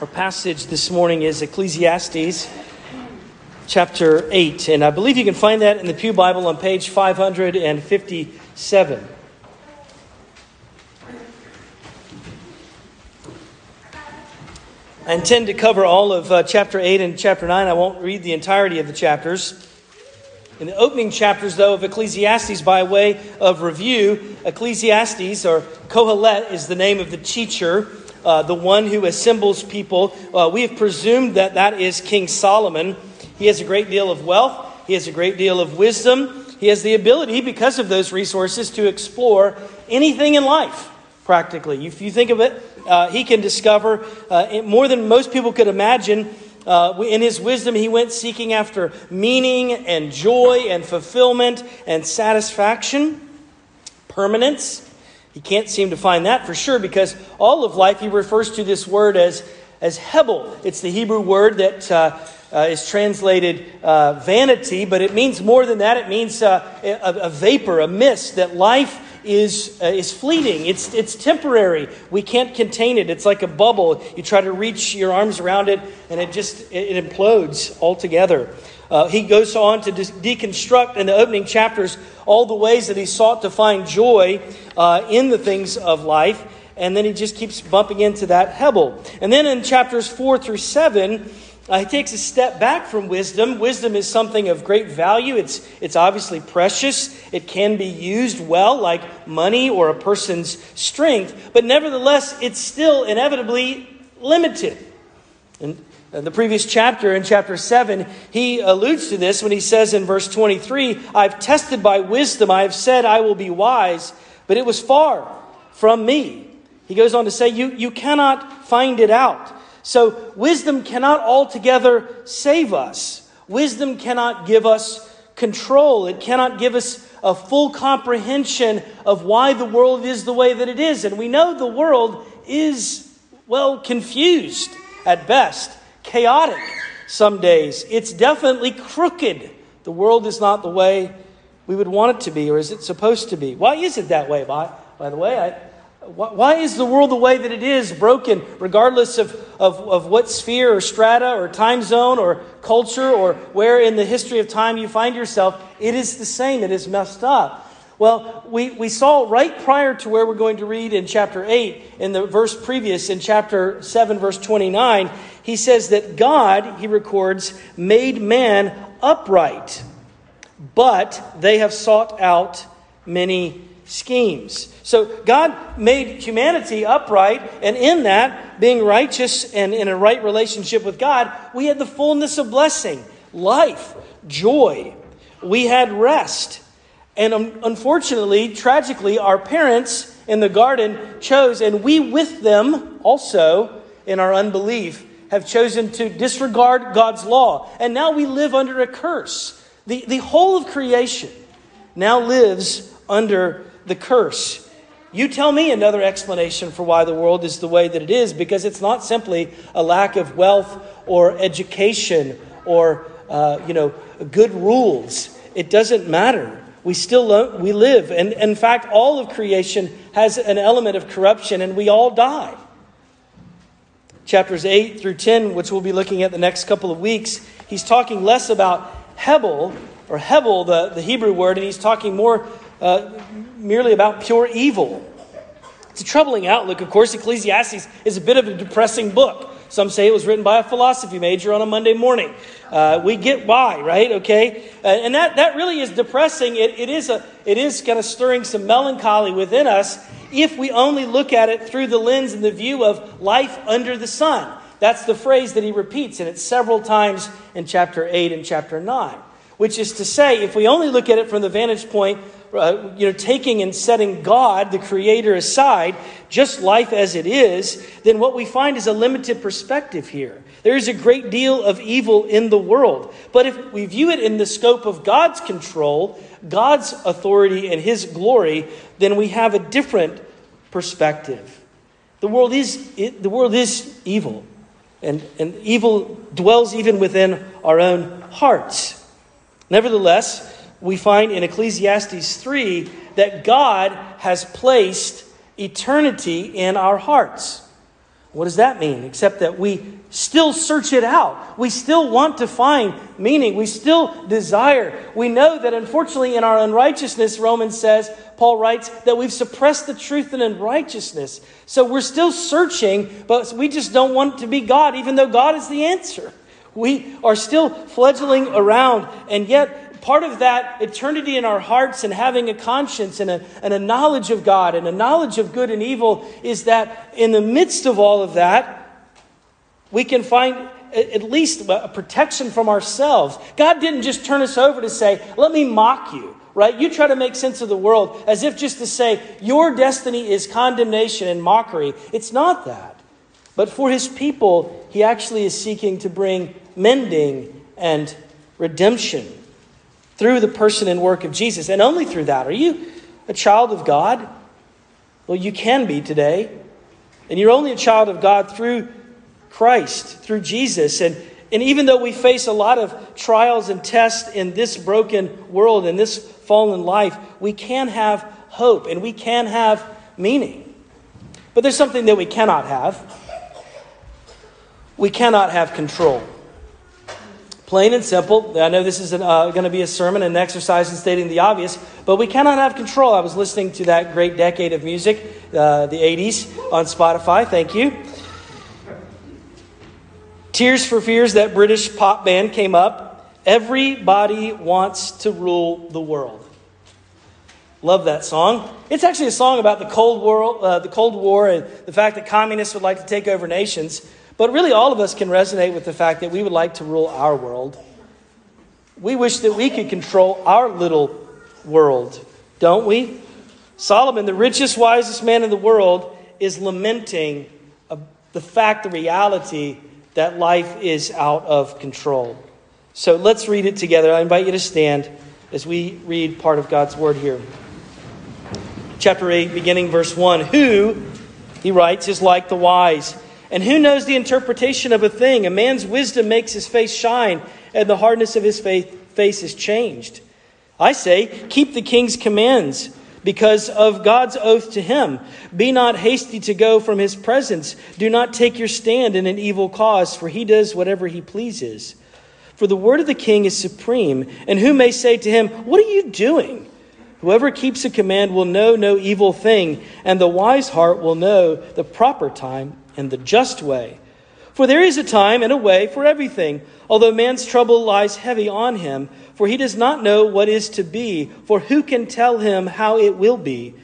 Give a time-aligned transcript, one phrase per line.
[0.00, 2.48] Our passage this morning is Ecclesiastes
[3.66, 6.90] chapter 8, and I believe you can find that in the Pew Bible on page
[6.90, 9.08] 557.
[15.04, 17.66] I intend to cover all of uh, chapter 8 and chapter 9.
[17.66, 19.68] I won't read the entirety of the chapters.
[20.60, 26.68] In the opening chapters, though, of Ecclesiastes, by way of review, Ecclesiastes, or Kohelet, is
[26.68, 27.88] the name of the teacher
[28.24, 30.16] uh, the one who assembles people.
[30.34, 32.96] Uh, we have presumed that that is King Solomon.
[33.38, 36.44] He has a great deal of wealth, he has a great deal of wisdom.
[36.58, 39.56] He has the ability, because of those resources, to explore
[39.88, 40.90] anything in life,
[41.24, 41.86] practically.
[41.86, 45.68] If you think of it, uh, he can discover uh, more than most people could
[45.68, 46.34] imagine.
[46.66, 53.20] Uh, in his wisdom, he went seeking after meaning and joy and fulfillment and satisfaction,
[54.08, 54.87] permanence.
[55.34, 58.64] He can't seem to find that for sure because all of life he refers to
[58.64, 59.42] this word as,
[59.80, 60.56] as Hebel.
[60.64, 62.18] It's the Hebrew word that uh,
[62.52, 65.96] uh, is translated uh, vanity, but it means more than that.
[65.98, 70.66] It means uh, a, a, vapor, a mist, that life is, uh, is fleeting.
[70.66, 71.88] It's, it's temporary.
[72.10, 73.10] We can't contain it.
[73.10, 74.02] It's like a bubble.
[74.16, 78.54] You try to reach your arms around it, and it just it, implodes altogether.
[78.90, 82.96] Uh, he goes on to de- deconstruct in the opening chapters all the ways that
[82.96, 84.40] he sought to find joy
[84.76, 86.42] uh, in the things of life.
[86.76, 89.02] And then he just keeps bumping into that Hebel.
[89.20, 91.28] And then in chapters 4 through 7,
[91.68, 93.58] uh, he takes a step back from wisdom.
[93.58, 95.36] Wisdom is something of great value.
[95.36, 97.14] It's, it's obviously precious.
[97.32, 101.50] It can be used well, like money or a person's strength.
[101.52, 103.86] But nevertheless, it's still inevitably
[104.20, 104.78] limited.
[105.60, 109.92] And in the previous chapter, in chapter 7, he alludes to this when he says
[109.92, 114.14] in verse 23 I've tested by wisdom, I have said I will be wise,
[114.46, 115.30] but it was far
[115.72, 116.46] from me.
[116.86, 119.52] He goes on to say, You, you cannot find it out.
[119.88, 123.26] So, wisdom cannot altogether save us.
[123.48, 125.00] Wisdom cannot give us
[125.34, 126.08] control.
[126.08, 130.68] It cannot give us a full comprehension of why the world is the way that
[130.68, 131.06] it is.
[131.06, 134.70] And we know the world is, well, confused
[135.06, 135.70] at best
[136.02, 136.60] chaotic
[137.06, 137.86] some days.
[137.88, 139.48] It's definitely crooked.
[139.84, 141.14] The world is not the way
[141.66, 143.54] we would want it to be, or is it supposed to be?
[143.54, 145.38] Why is it that way, by, by the way?
[145.38, 145.67] I,
[146.08, 150.30] why is the world the way that it is, broken, regardless of, of, of what
[150.30, 154.78] sphere or strata or time zone or culture or where in the history of time
[154.78, 155.62] you find yourself?
[155.78, 156.62] It is the same.
[156.62, 157.70] It is messed up.
[157.98, 161.82] Well, we, we saw right prior to where we're going to read in chapter 8,
[161.98, 165.10] in the verse previous, in chapter 7, verse 29,
[165.42, 169.82] he says that God, he records, made man upright,
[170.74, 172.64] but they have sought out
[173.04, 174.72] many schemes.
[174.82, 180.84] So God made humanity upright, and in that, being righteous and in a right relationship
[180.84, 183.94] with God, we had the fullness of blessing, life,
[184.26, 184.94] joy.
[185.42, 186.62] We had rest.
[187.16, 193.82] And um, unfortunately, tragically, our parents in the garden chose, and we with them also
[194.06, 197.70] in our unbelief, have chosen to disregard God's law.
[197.78, 199.62] And now we live under a curse.
[199.86, 201.30] The, the whole of creation
[201.94, 204.68] now lives under the curse.
[205.10, 208.32] You tell me another explanation for why the world is the way that it is,
[208.34, 213.94] because it's not simply a lack of wealth or education or, uh, you know,
[214.30, 215.36] good rules.
[215.54, 216.62] It doesn't matter.
[216.84, 218.10] We still lo- we live.
[218.10, 222.54] And in fact, all of creation has an element of corruption, and we all die.
[224.26, 227.82] Chapters 8 through 10, which we'll be looking at the next couple of weeks, he's
[227.82, 229.72] talking less about Hebel,
[230.10, 232.46] or Hebel, the, the Hebrew word, and he's talking more
[232.80, 233.10] uh,
[233.68, 235.04] merely about pure evil.
[235.90, 236.80] It's a troubling outlook.
[236.80, 239.54] Of course, Ecclesiastes is a bit of a depressing book.
[239.68, 242.32] Some say it was written by a philosophy major on a Monday morning.
[242.70, 244.12] Uh, we get why, right?
[244.12, 246.56] Okay, uh, and that, that really is depressing.
[246.56, 249.98] It, it is a it is kind of stirring some melancholy within us
[250.32, 253.98] if we only look at it through the lens and the view of life under
[253.98, 254.58] the sun.
[254.80, 258.80] That's the phrase that he repeats, and it's several times in chapter eight and chapter
[258.80, 259.18] nine.
[259.58, 262.20] Which is to say, if we only look at it from the vantage point
[262.52, 265.96] uh, you know, taking and setting God, the Creator, aside,
[266.28, 270.42] just life as it is, then what we find is a limited perspective here.
[270.62, 273.14] There is a great deal of evil in the world.
[273.32, 278.04] But if we view it in the scope of God's control, God's authority, and His
[278.04, 278.66] glory,
[278.98, 280.20] then we have a different
[280.70, 281.60] perspective.
[282.20, 284.44] The world is, it, the world is evil,
[285.02, 289.06] and, and evil dwells even within our own hearts.
[289.70, 295.24] Nevertheless, we find in Ecclesiastes 3 that God has placed
[295.58, 297.66] eternity in our hearts.
[298.32, 299.04] What does that mean?
[299.04, 301.58] Except that we still search it out.
[301.58, 303.56] We still want to find meaning.
[303.56, 305.10] We still desire.
[305.14, 309.94] We know that unfortunately, in our unrighteousness, Romans says, Paul writes, that we've suppressed the
[309.94, 311.40] truth in unrighteousness.
[311.66, 315.56] So we're still searching, but we just don't want to be God, even though God
[315.56, 316.32] is the answer.
[316.74, 322.12] We are still fledgling around, and yet part of that eternity in our hearts and
[322.12, 325.70] having a conscience and a, and a knowledge of God and a knowledge of good
[325.70, 329.06] and evil is that in the midst of all of that,
[329.90, 333.38] we can find at least a protection from ourselves.
[333.56, 336.74] God didn't just turn us over to say, let me mock you, right?
[336.78, 340.30] You try to make sense of the world as if just to say, your destiny
[340.30, 341.92] is condemnation and mockery.
[342.12, 342.98] It's not that.
[343.54, 348.14] But for his people, he actually is seeking to bring mending and
[348.56, 349.26] redemption
[350.18, 352.46] through the person and work of Jesus, and only through that.
[352.46, 352.92] Are you
[353.28, 354.28] a child of God?
[355.26, 356.50] Well, you can be today.
[357.30, 358.88] And you're only a child of God through
[359.50, 361.00] Christ, through Jesus.
[361.00, 361.16] And,
[361.52, 365.86] and even though we face a lot of trials and tests in this broken world,
[365.86, 369.84] in this fallen life, we can have hope and we can have
[370.16, 370.74] meaning.
[371.54, 373.20] But there's something that we cannot have.
[374.96, 376.22] We cannot have control.
[377.68, 378.58] Plain and simple.
[378.58, 379.18] I know this is uh,
[379.50, 381.76] going to be a sermon and an exercise in stating the obvious,
[382.06, 383.12] but we cannot have control.
[383.12, 385.18] I was listening to that great decade of music,
[385.52, 387.46] uh, the 80s, on Spotify.
[387.46, 387.94] Thank you.
[390.52, 393.34] Tears for Fears, that British pop band, came up.
[393.44, 396.48] Everybody wants to rule the world.
[397.82, 398.74] Love that song.
[398.88, 402.16] It's actually a song about the Cold War, uh, the Cold War, and the fact
[402.16, 404.10] that communists would like to take over nations.
[404.38, 406.84] But really, all of us can resonate with the fact that we would like to
[406.84, 407.76] rule our world.
[409.00, 411.28] We wish that we could control our little
[411.64, 412.24] world,
[412.60, 413.20] don't we?
[413.76, 417.50] Solomon, the richest, wisest man in the world, is lamenting
[418.32, 419.78] the fact, the reality
[420.14, 422.36] that life is out of control.
[422.92, 424.12] So let's read it together.
[424.12, 425.08] I invite you to stand
[425.50, 427.40] as we read part of God's word here.
[428.98, 430.40] Chapter 8, beginning verse 1.
[430.40, 431.02] Who,
[431.62, 433.16] he writes, is like the wise
[433.50, 435.46] and who knows the interpretation of a thing?
[435.46, 437.40] A man's wisdom makes his face shine,
[437.74, 440.20] and the hardness of his face is changed.
[440.78, 442.90] I say, keep the king's commands
[443.24, 445.18] because of God's oath to him.
[445.54, 447.74] Be not hasty to go from his presence.
[447.96, 451.94] Do not take your stand in an evil cause, for he does whatever he pleases.
[452.56, 455.80] For the word of the king is supreme, and who may say to him, What
[455.84, 456.66] are you doing?
[457.20, 461.56] Whoever keeps a command will know no evil thing, and the wise heart will know
[461.56, 463.98] the proper time and the just way.
[464.52, 468.48] For there is a time and a way for everything, although man's trouble lies heavy
[468.48, 472.38] on him, for he does not know what is to be, for who can tell
[472.38, 473.74] him how it will be?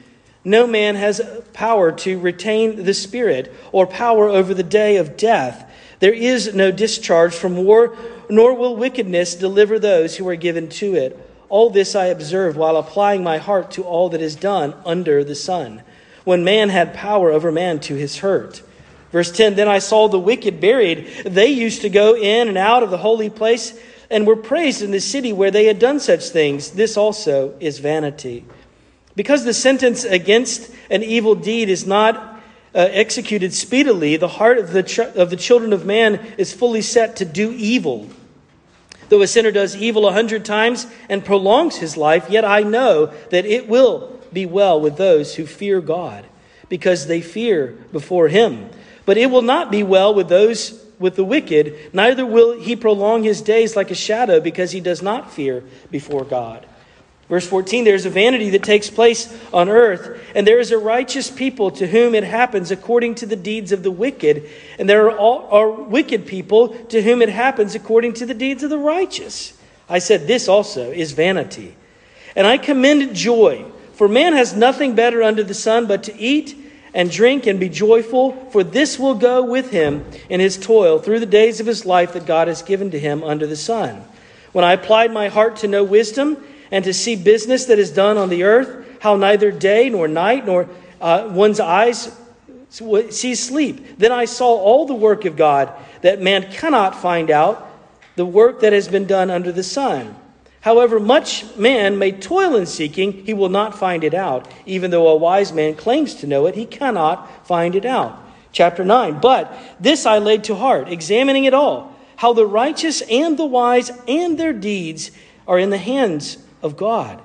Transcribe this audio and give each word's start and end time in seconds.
No 0.43 0.67
man 0.67 0.95
has 0.95 1.21
power 1.53 1.93
to 1.93 2.19
retain 2.19 2.83
the 2.83 2.93
Spirit, 2.93 3.53
or 3.71 3.87
power 3.87 4.27
over 4.27 4.53
the 4.53 4.63
day 4.63 4.97
of 4.97 5.15
death. 5.15 5.71
There 5.99 6.13
is 6.13 6.53
no 6.53 6.71
discharge 6.71 7.33
from 7.33 7.55
war, 7.55 7.95
nor 8.29 8.53
will 8.53 8.75
wickedness 8.75 9.33
deliver 9.33 9.79
those 9.79 10.17
who 10.17 10.27
are 10.27 10.35
given 10.35 10.67
to 10.69 10.93
it. 10.93 11.17
All 11.47 11.69
this 11.69 11.95
I 11.95 12.07
observed 12.07 12.57
while 12.57 12.75
applying 12.75 13.23
my 13.23 13.37
heart 13.37 13.71
to 13.71 13.83
all 13.83 14.09
that 14.09 14.21
is 14.21 14.35
done 14.35 14.75
under 14.85 15.23
the 15.23 15.35
sun, 15.35 15.83
when 16.25 16.43
man 16.43 16.67
had 16.67 16.93
power 16.93 17.31
over 17.31 17.49
man 17.49 17.79
to 17.81 17.95
his 17.95 18.17
hurt. 18.17 18.61
Verse 19.11 19.31
10 19.31 19.55
Then 19.55 19.67
I 19.67 19.79
saw 19.79 20.07
the 20.07 20.19
wicked 20.19 20.59
buried. 20.59 21.07
They 21.25 21.47
used 21.47 21.81
to 21.81 21.89
go 21.89 22.15
in 22.15 22.47
and 22.47 22.57
out 22.57 22.83
of 22.83 22.91
the 22.91 22.97
holy 22.97 23.29
place 23.29 23.77
and 24.09 24.27
were 24.27 24.35
praised 24.35 24.81
in 24.81 24.91
the 24.91 24.99
city 24.99 25.33
where 25.33 25.51
they 25.51 25.65
had 25.65 25.79
done 25.79 25.99
such 25.99 26.29
things. 26.29 26.71
This 26.71 26.97
also 26.97 27.55
is 27.59 27.79
vanity. 27.79 28.45
Because 29.15 29.45
the 29.45 29.53
sentence 29.53 30.03
against 30.03 30.71
an 30.89 31.03
evil 31.03 31.35
deed 31.35 31.69
is 31.69 31.87
not 31.87 32.35
uh, 32.75 32.89
executed 32.91 33.53
speedily, 33.53 34.17
the 34.17 34.27
heart 34.27 34.57
of 34.57 34.73
the, 34.73 34.83
ch- 34.83 34.99
of 34.99 35.29
the 35.29 35.37
children 35.37 35.71
of 35.71 35.85
man 35.85 36.15
is 36.37 36.53
fully 36.53 36.81
set 36.81 37.15
to 37.15 37.25
do 37.25 37.51
evil. 37.53 38.09
Though 39.07 39.21
a 39.21 39.27
sinner 39.27 39.51
does 39.51 39.77
evil 39.77 40.07
a 40.07 40.11
hundred 40.11 40.43
times 40.43 40.85
and 41.07 41.23
prolongs 41.23 41.77
his 41.77 41.95
life, 41.95 42.29
yet 42.29 42.43
I 42.43 42.63
know 42.63 43.07
that 43.29 43.45
it 43.45 43.69
will 43.69 44.19
be 44.33 44.45
well 44.45 44.81
with 44.81 44.97
those 44.97 45.35
who 45.35 45.45
fear 45.45 45.79
God, 45.79 46.25
because 46.67 47.07
they 47.07 47.21
fear 47.21 47.77
before 47.93 48.27
him. 48.27 48.69
But 49.05 49.17
it 49.17 49.27
will 49.27 49.41
not 49.41 49.71
be 49.71 49.83
well 49.83 50.13
with 50.13 50.29
those 50.29 50.81
with 50.99 51.15
the 51.15 51.25
wicked, 51.25 51.93
neither 51.93 52.25
will 52.25 52.59
he 52.59 52.75
prolong 52.75 53.23
his 53.23 53.41
days 53.41 53.75
like 53.75 53.91
a 53.91 53.95
shadow, 53.95 54.39
because 54.39 54.71
he 54.71 54.79
does 54.79 55.01
not 55.01 55.31
fear 55.31 55.63
before 55.91 56.23
God. 56.23 56.65
Verse 57.27 57.47
14 57.47 57.83
There 57.83 57.95
is 57.95 58.05
a 58.05 58.09
vanity 58.09 58.51
that 58.51 58.63
takes 58.63 58.89
place 58.89 59.35
on 59.51 59.69
earth, 59.69 60.21
and 60.35 60.45
there 60.45 60.59
is 60.59 60.71
a 60.71 60.77
righteous 60.77 61.29
people 61.29 61.71
to 61.71 61.87
whom 61.87 62.15
it 62.15 62.23
happens 62.23 62.71
according 62.71 63.15
to 63.15 63.25
the 63.25 63.35
deeds 63.35 63.71
of 63.71 63.83
the 63.83 63.91
wicked, 63.91 64.47
and 64.77 64.89
there 64.89 65.09
are, 65.09 65.17
all, 65.17 65.47
are 65.49 65.69
wicked 65.69 66.27
people 66.27 66.69
to 66.69 67.01
whom 67.01 67.21
it 67.21 67.29
happens 67.29 67.75
according 67.75 68.13
to 68.13 68.25
the 68.25 68.33
deeds 68.33 68.63
of 68.63 68.69
the 68.69 68.77
righteous. 68.77 69.57
I 69.89 69.99
said, 69.99 70.27
This 70.27 70.47
also 70.47 70.91
is 70.91 71.13
vanity. 71.13 71.75
And 72.35 72.45
I 72.45 72.57
commend 72.57 73.15
joy, 73.15 73.65
for 73.93 74.07
man 74.07 74.33
has 74.33 74.55
nothing 74.55 74.93
better 74.93 75.23
under 75.23 75.43
the 75.43 75.53
sun 75.53 75.87
but 75.87 76.03
to 76.03 76.19
eat 76.19 76.55
and 76.95 77.11
drink 77.11 77.45
and 77.45 77.59
be 77.59 77.67
joyful, 77.67 78.31
for 78.51 78.63
this 78.63 78.97
will 78.97 79.15
go 79.15 79.43
with 79.43 79.69
him 79.69 80.05
in 80.29 80.39
his 80.39 80.57
toil 80.57 80.97
through 80.97 81.19
the 81.19 81.25
days 81.25 81.59
of 81.59 81.67
his 81.67 81.85
life 81.85 82.13
that 82.13 82.25
God 82.25 82.47
has 82.47 82.61
given 82.61 82.89
to 82.91 82.99
him 82.99 83.21
under 83.21 83.45
the 83.45 83.57
sun. 83.57 84.01
When 84.53 84.63
I 84.63 84.71
applied 84.71 85.11
my 85.11 85.27
heart 85.27 85.57
to 85.57 85.67
know 85.67 85.83
wisdom 85.83 86.41
and 86.71 86.85
to 86.85 86.93
see 86.93 87.17
business 87.17 87.65
that 87.65 87.77
is 87.77 87.91
done 87.91 88.17
on 88.17 88.29
the 88.29 88.43
earth, 88.43 89.01
how 89.01 89.17
neither 89.17 89.51
day 89.51 89.89
nor 89.89 90.07
night 90.07 90.45
nor 90.45 90.69
uh, 91.01 91.29
one's 91.31 91.59
eyes 91.59 92.17
see 92.69 93.35
sleep, 93.35 93.97
then 93.97 94.13
I 94.13 94.23
saw 94.25 94.55
all 94.55 94.85
the 94.85 94.95
work 94.95 95.25
of 95.25 95.35
God 95.35 95.73
that 96.01 96.21
man 96.21 96.49
cannot 96.49 96.95
find 97.01 97.29
out, 97.29 97.69
the 98.15 98.25
work 98.25 98.61
that 98.61 98.71
has 98.71 98.87
been 98.87 99.05
done 99.05 99.29
under 99.29 99.51
the 99.51 99.63
sun. 99.63 100.15
However 100.65 100.99
much 100.99 101.45
man 101.55 101.99
may 101.99 102.11
toil 102.11 102.55
in 102.55 102.65
seeking, 102.65 103.23
he 103.23 103.35
will 103.35 103.49
not 103.49 103.77
find 103.77 104.03
it 104.03 104.15
out. 104.15 104.51
Even 104.65 104.89
though 104.89 105.07
a 105.09 105.15
wise 105.15 105.53
man 105.53 105.75
claims 105.75 106.15
to 106.15 106.27
know 106.27 106.47
it, 106.47 106.55
he 106.55 106.65
cannot 106.65 107.45
find 107.45 107.75
it 107.75 107.85
out. 107.85 108.19
Chapter 108.51 108.83
9. 108.83 109.19
But 109.21 109.55
this 109.79 110.07
I 110.07 110.17
laid 110.17 110.45
to 110.45 110.55
heart, 110.55 110.89
examining 110.89 111.45
it 111.45 111.53
all, 111.53 111.95
how 112.15 112.33
the 112.33 112.47
righteous 112.47 113.01
and 113.01 113.37
the 113.37 113.45
wise 113.45 113.91
and 114.07 114.39
their 114.39 114.53
deeds 114.53 115.11
are 115.47 115.59
in 115.59 115.69
the 115.69 115.77
hands 115.77 116.39
of 116.63 116.77
God. 116.77 117.21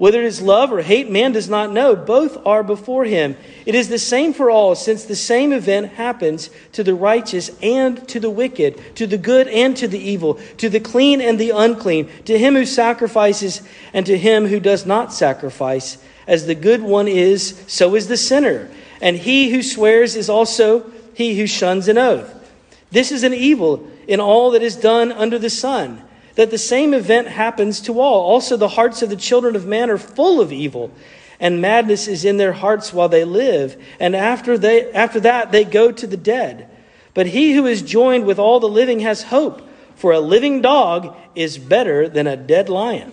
Whether 0.00 0.22
it 0.22 0.28
is 0.28 0.40
love 0.40 0.72
or 0.72 0.80
hate, 0.80 1.10
man 1.10 1.32
does 1.32 1.50
not 1.50 1.72
know. 1.72 1.94
Both 1.94 2.38
are 2.46 2.62
before 2.62 3.04
him. 3.04 3.36
It 3.66 3.74
is 3.74 3.90
the 3.90 3.98
same 3.98 4.32
for 4.32 4.50
all, 4.50 4.74
since 4.74 5.04
the 5.04 5.14
same 5.14 5.52
event 5.52 5.92
happens 5.92 6.48
to 6.72 6.82
the 6.82 6.94
righteous 6.94 7.50
and 7.62 8.08
to 8.08 8.18
the 8.18 8.30
wicked, 8.30 8.96
to 8.96 9.06
the 9.06 9.18
good 9.18 9.46
and 9.48 9.76
to 9.76 9.86
the 9.86 9.98
evil, 9.98 10.40
to 10.56 10.70
the 10.70 10.80
clean 10.80 11.20
and 11.20 11.38
the 11.38 11.50
unclean, 11.50 12.08
to 12.24 12.38
him 12.38 12.54
who 12.54 12.64
sacrifices 12.64 13.60
and 13.92 14.06
to 14.06 14.16
him 14.16 14.46
who 14.46 14.58
does 14.58 14.86
not 14.86 15.12
sacrifice. 15.12 15.98
As 16.26 16.46
the 16.46 16.54
good 16.54 16.80
one 16.80 17.06
is, 17.06 17.62
so 17.66 17.94
is 17.94 18.08
the 18.08 18.16
sinner. 18.16 18.70
And 19.02 19.18
he 19.18 19.50
who 19.50 19.62
swears 19.62 20.16
is 20.16 20.30
also 20.30 20.90
he 21.12 21.38
who 21.38 21.46
shuns 21.46 21.88
an 21.88 21.98
oath. 21.98 22.50
This 22.90 23.12
is 23.12 23.22
an 23.22 23.34
evil 23.34 23.86
in 24.08 24.18
all 24.18 24.52
that 24.52 24.62
is 24.62 24.76
done 24.76 25.12
under 25.12 25.38
the 25.38 25.50
sun 25.50 26.02
that 26.40 26.50
the 26.50 26.56
same 26.56 26.94
event 26.94 27.28
happens 27.28 27.82
to 27.82 28.00
all. 28.00 28.22
Also, 28.22 28.56
the 28.56 28.66
hearts 28.66 29.02
of 29.02 29.10
the 29.10 29.16
children 29.16 29.54
of 29.54 29.66
man 29.66 29.90
are 29.90 29.98
full 29.98 30.40
of 30.40 30.50
evil, 30.50 30.90
and 31.38 31.60
madness 31.60 32.08
is 32.08 32.24
in 32.24 32.38
their 32.38 32.54
hearts 32.54 32.94
while 32.94 33.10
they 33.10 33.24
live, 33.24 33.76
and 34.00 34.16
after, 34.16 34.56
they, 34.56 34.90
after 34.92 35.20
that 35.20 35.52
they 35.52 35.64
go 35.64 35.92
to 35.92 36.06
the 36.06 36.16
dead. 36.16 36.66
But 37.12 37.26
he 37.26 37.52
who 37.52 37.66
is 37.66 37.82
joined 37.82 38.24
with 38.24 38.38
all 38.38 38.58
the 38.58 38.70
living 38.70 39.00
has 39.00 39.24
hope, 39.24 39.60
for 39.96 40.12
a 40.12 40.18
living 40.20 40.62
dog 40.62 41.14
is 41.34 41.58
better 41.58 42.08
than 42.08 42.26
a 42.26 42.38
dead 42.38 42.70
lion. 42.70 43.12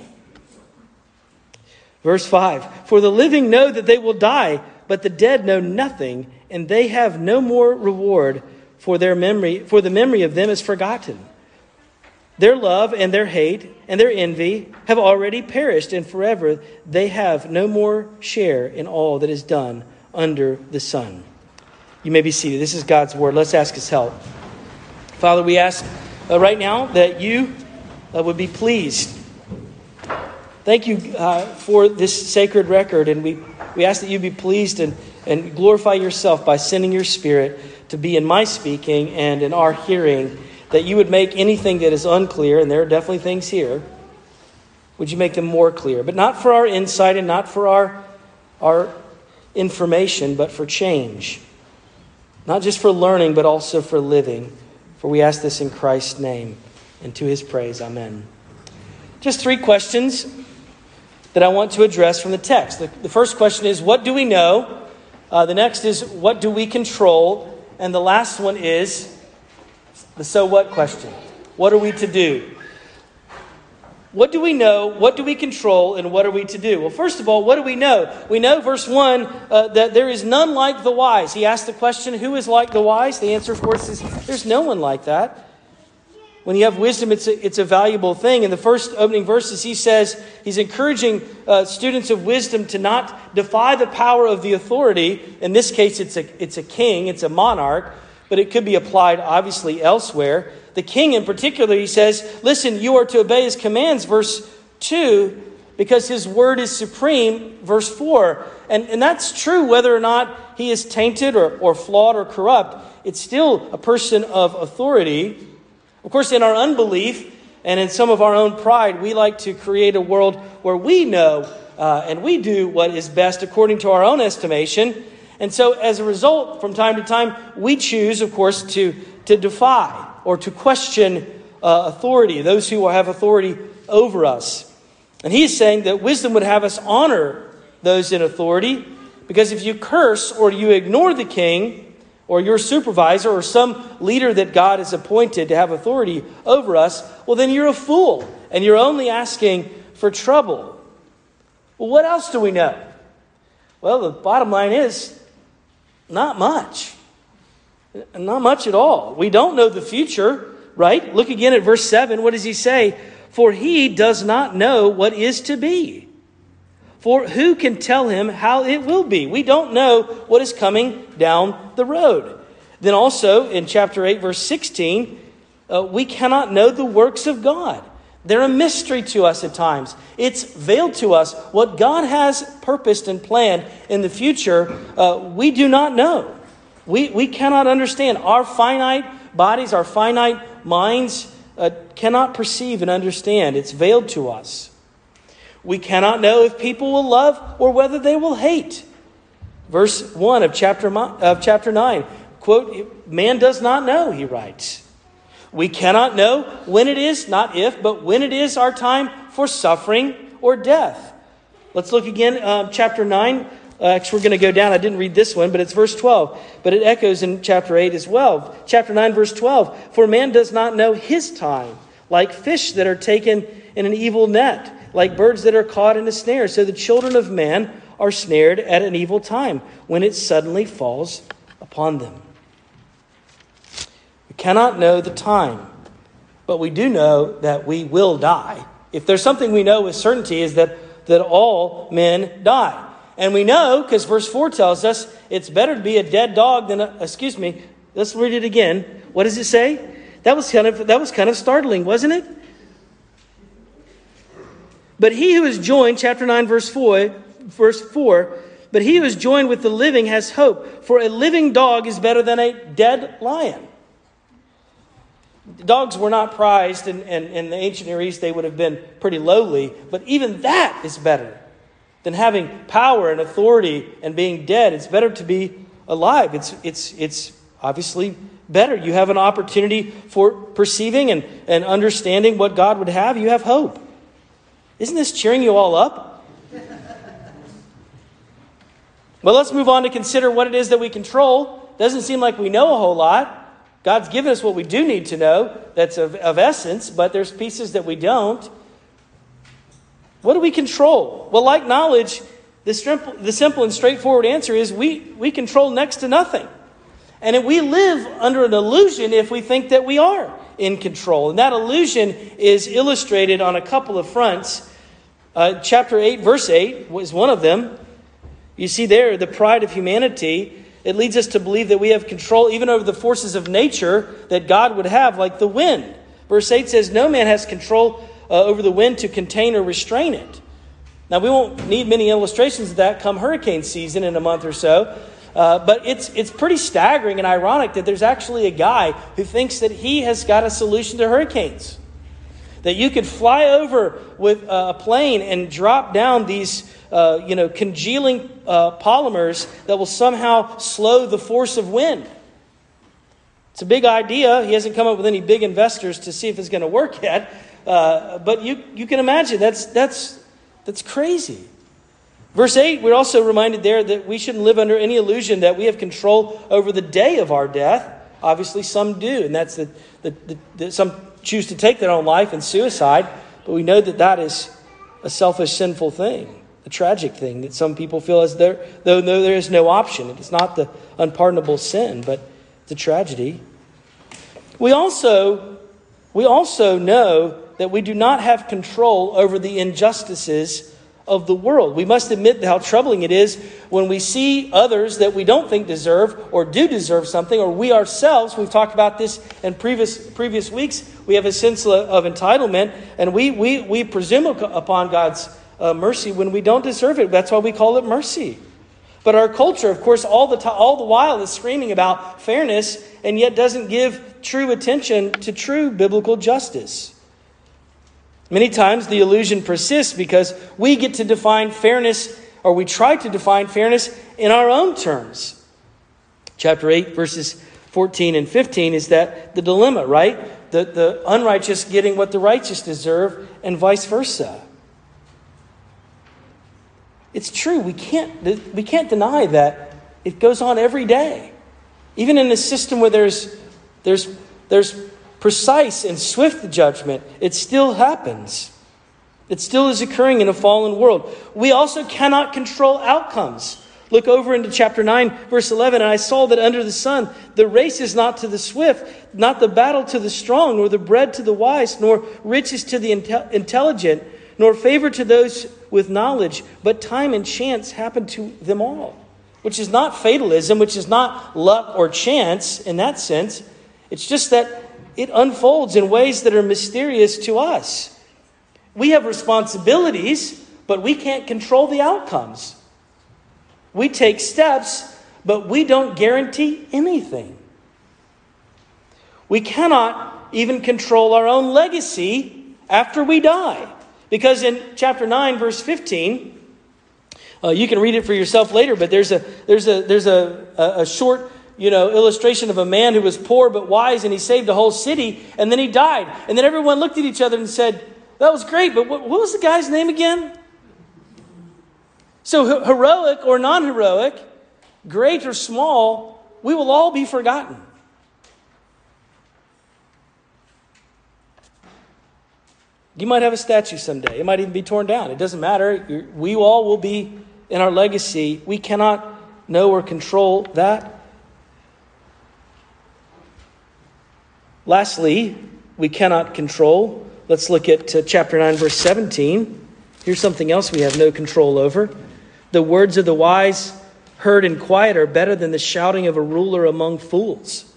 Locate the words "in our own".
424.18-424.76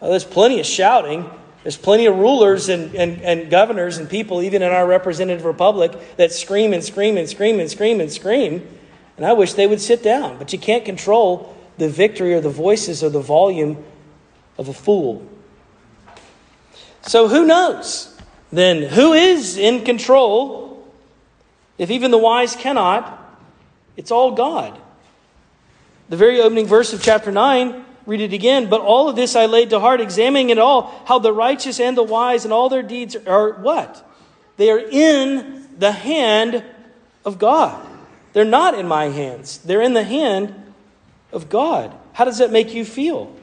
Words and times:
Well, 0.00 0.10
there's 0.10 0.24
plenty 0.24 0.60
of 0.60 0.66
shouting, 0.66 1.30
There's 1.64 1.78
plenty 1.78 2.04
of 2.04 2.18
rulers 2.18 2.68
and, 2.68 2.94
and, 2.94 3.22
and 3.22 3.50
governors 3.50 3.96
and 3.96 4.08
people, 4.08 4.42
even 4.42 4.60
in 4.60 4.70
our 4.70 4.86
representative 4.86 5.46
republic, 5.46 5.92
that 6.18 6.30
scream 6.30 6.74
and 6.74 6.84
scream 6.84 7.16
and 7.16 7.26
scream 7.26 7.58
and 7.58 7.70
scream 7.70 8.00
and 8.02 8.12
scream. 8.12 8.68
And 9.16 9.24
I 9.24 9.32
wish 9.32 9.54
they 9.54 9.66
would 9.66 9.80
sit 9.80 10.02
down. 10.02 10.36
But 10.36 10.52
you 10.52 10.58
can't 10.58 10.84
control 10.84 11.56
the 11.78 11.88
victory 11.88 12.34
or 12.34 12.42
the 12.42 12.50
voices 12.50 13.02
or 13.02 13.08
the 13.08 13.20
volume 13.22 13.82
of 14.58 14.68
a 14.68 14.74
fool. 14.74 15.26
So 17.00 17.28
who 17.28 17.46
knows? 17.46 18.14
Then 18.52 18.82
who 18.82 19.14
is 19.14 19.56
in 19.56 19.86
control? 19.86 20.86
If 21.78 21.90
even 21.90 22.10
the 22.10 22.18
wise 22.18 22.54
cannot, 22.54 23.23
it's 23.96 24.10
all 24.10 24.32
God. 24.32 24.78
The 26.08 26.16
very 26.16 26.40
opening 26.40 26.66
verse 26.66 26.92
of 26.92 27.02
chapter 27.02 27.32
9, 27.32 27.84
read 28.06 28.20
it 28.20 28.32
again. 28.32 28.68
But 28.68 28.80
all 28.80 29.08
of 29.08 29.16
this 29.16 29.36
I 29.36 29.46
laid 29.46 29.70
to 29.70 29.80
heart, 29.80 30.00
examining 30.00 30.50
it 30.50 30.58
all, 30.58 31.02
how 31.06 31.18
the 31.18 31.32
righteous 31.32 31.80
and 31.80 31.96
the 31.96 32.02
wise 32.02 32.44
and 32.44 32.52
all 32.52 32.68
their 32.68 32.82
deeds 32.82 33.16
are 33.16 33.52
what? 33.52 34.06
They 34.56 34.70
are 34.70 34.78
in 34.78 35.66
the 35.78 35.92
hand 35.92 36.62
of 37.24 37.38
God. 37.38 37.86
They're 38.32 38.44
not 38.44 38.78
in 38.78 38.86
my 38.86 39.06
hands, 39.06 39.58
they're 39.58 39.82
in 39.82 39.94
the 39.94 40.04
hand 40.04 40.54
of 41.32 41.48
God. 41.48 41.94
How 42.12 42.24
does 42.24 42.38
that 42.38 42.52
make 42.52 42.74
you 42.74 42.84
feel? 42.84 43.34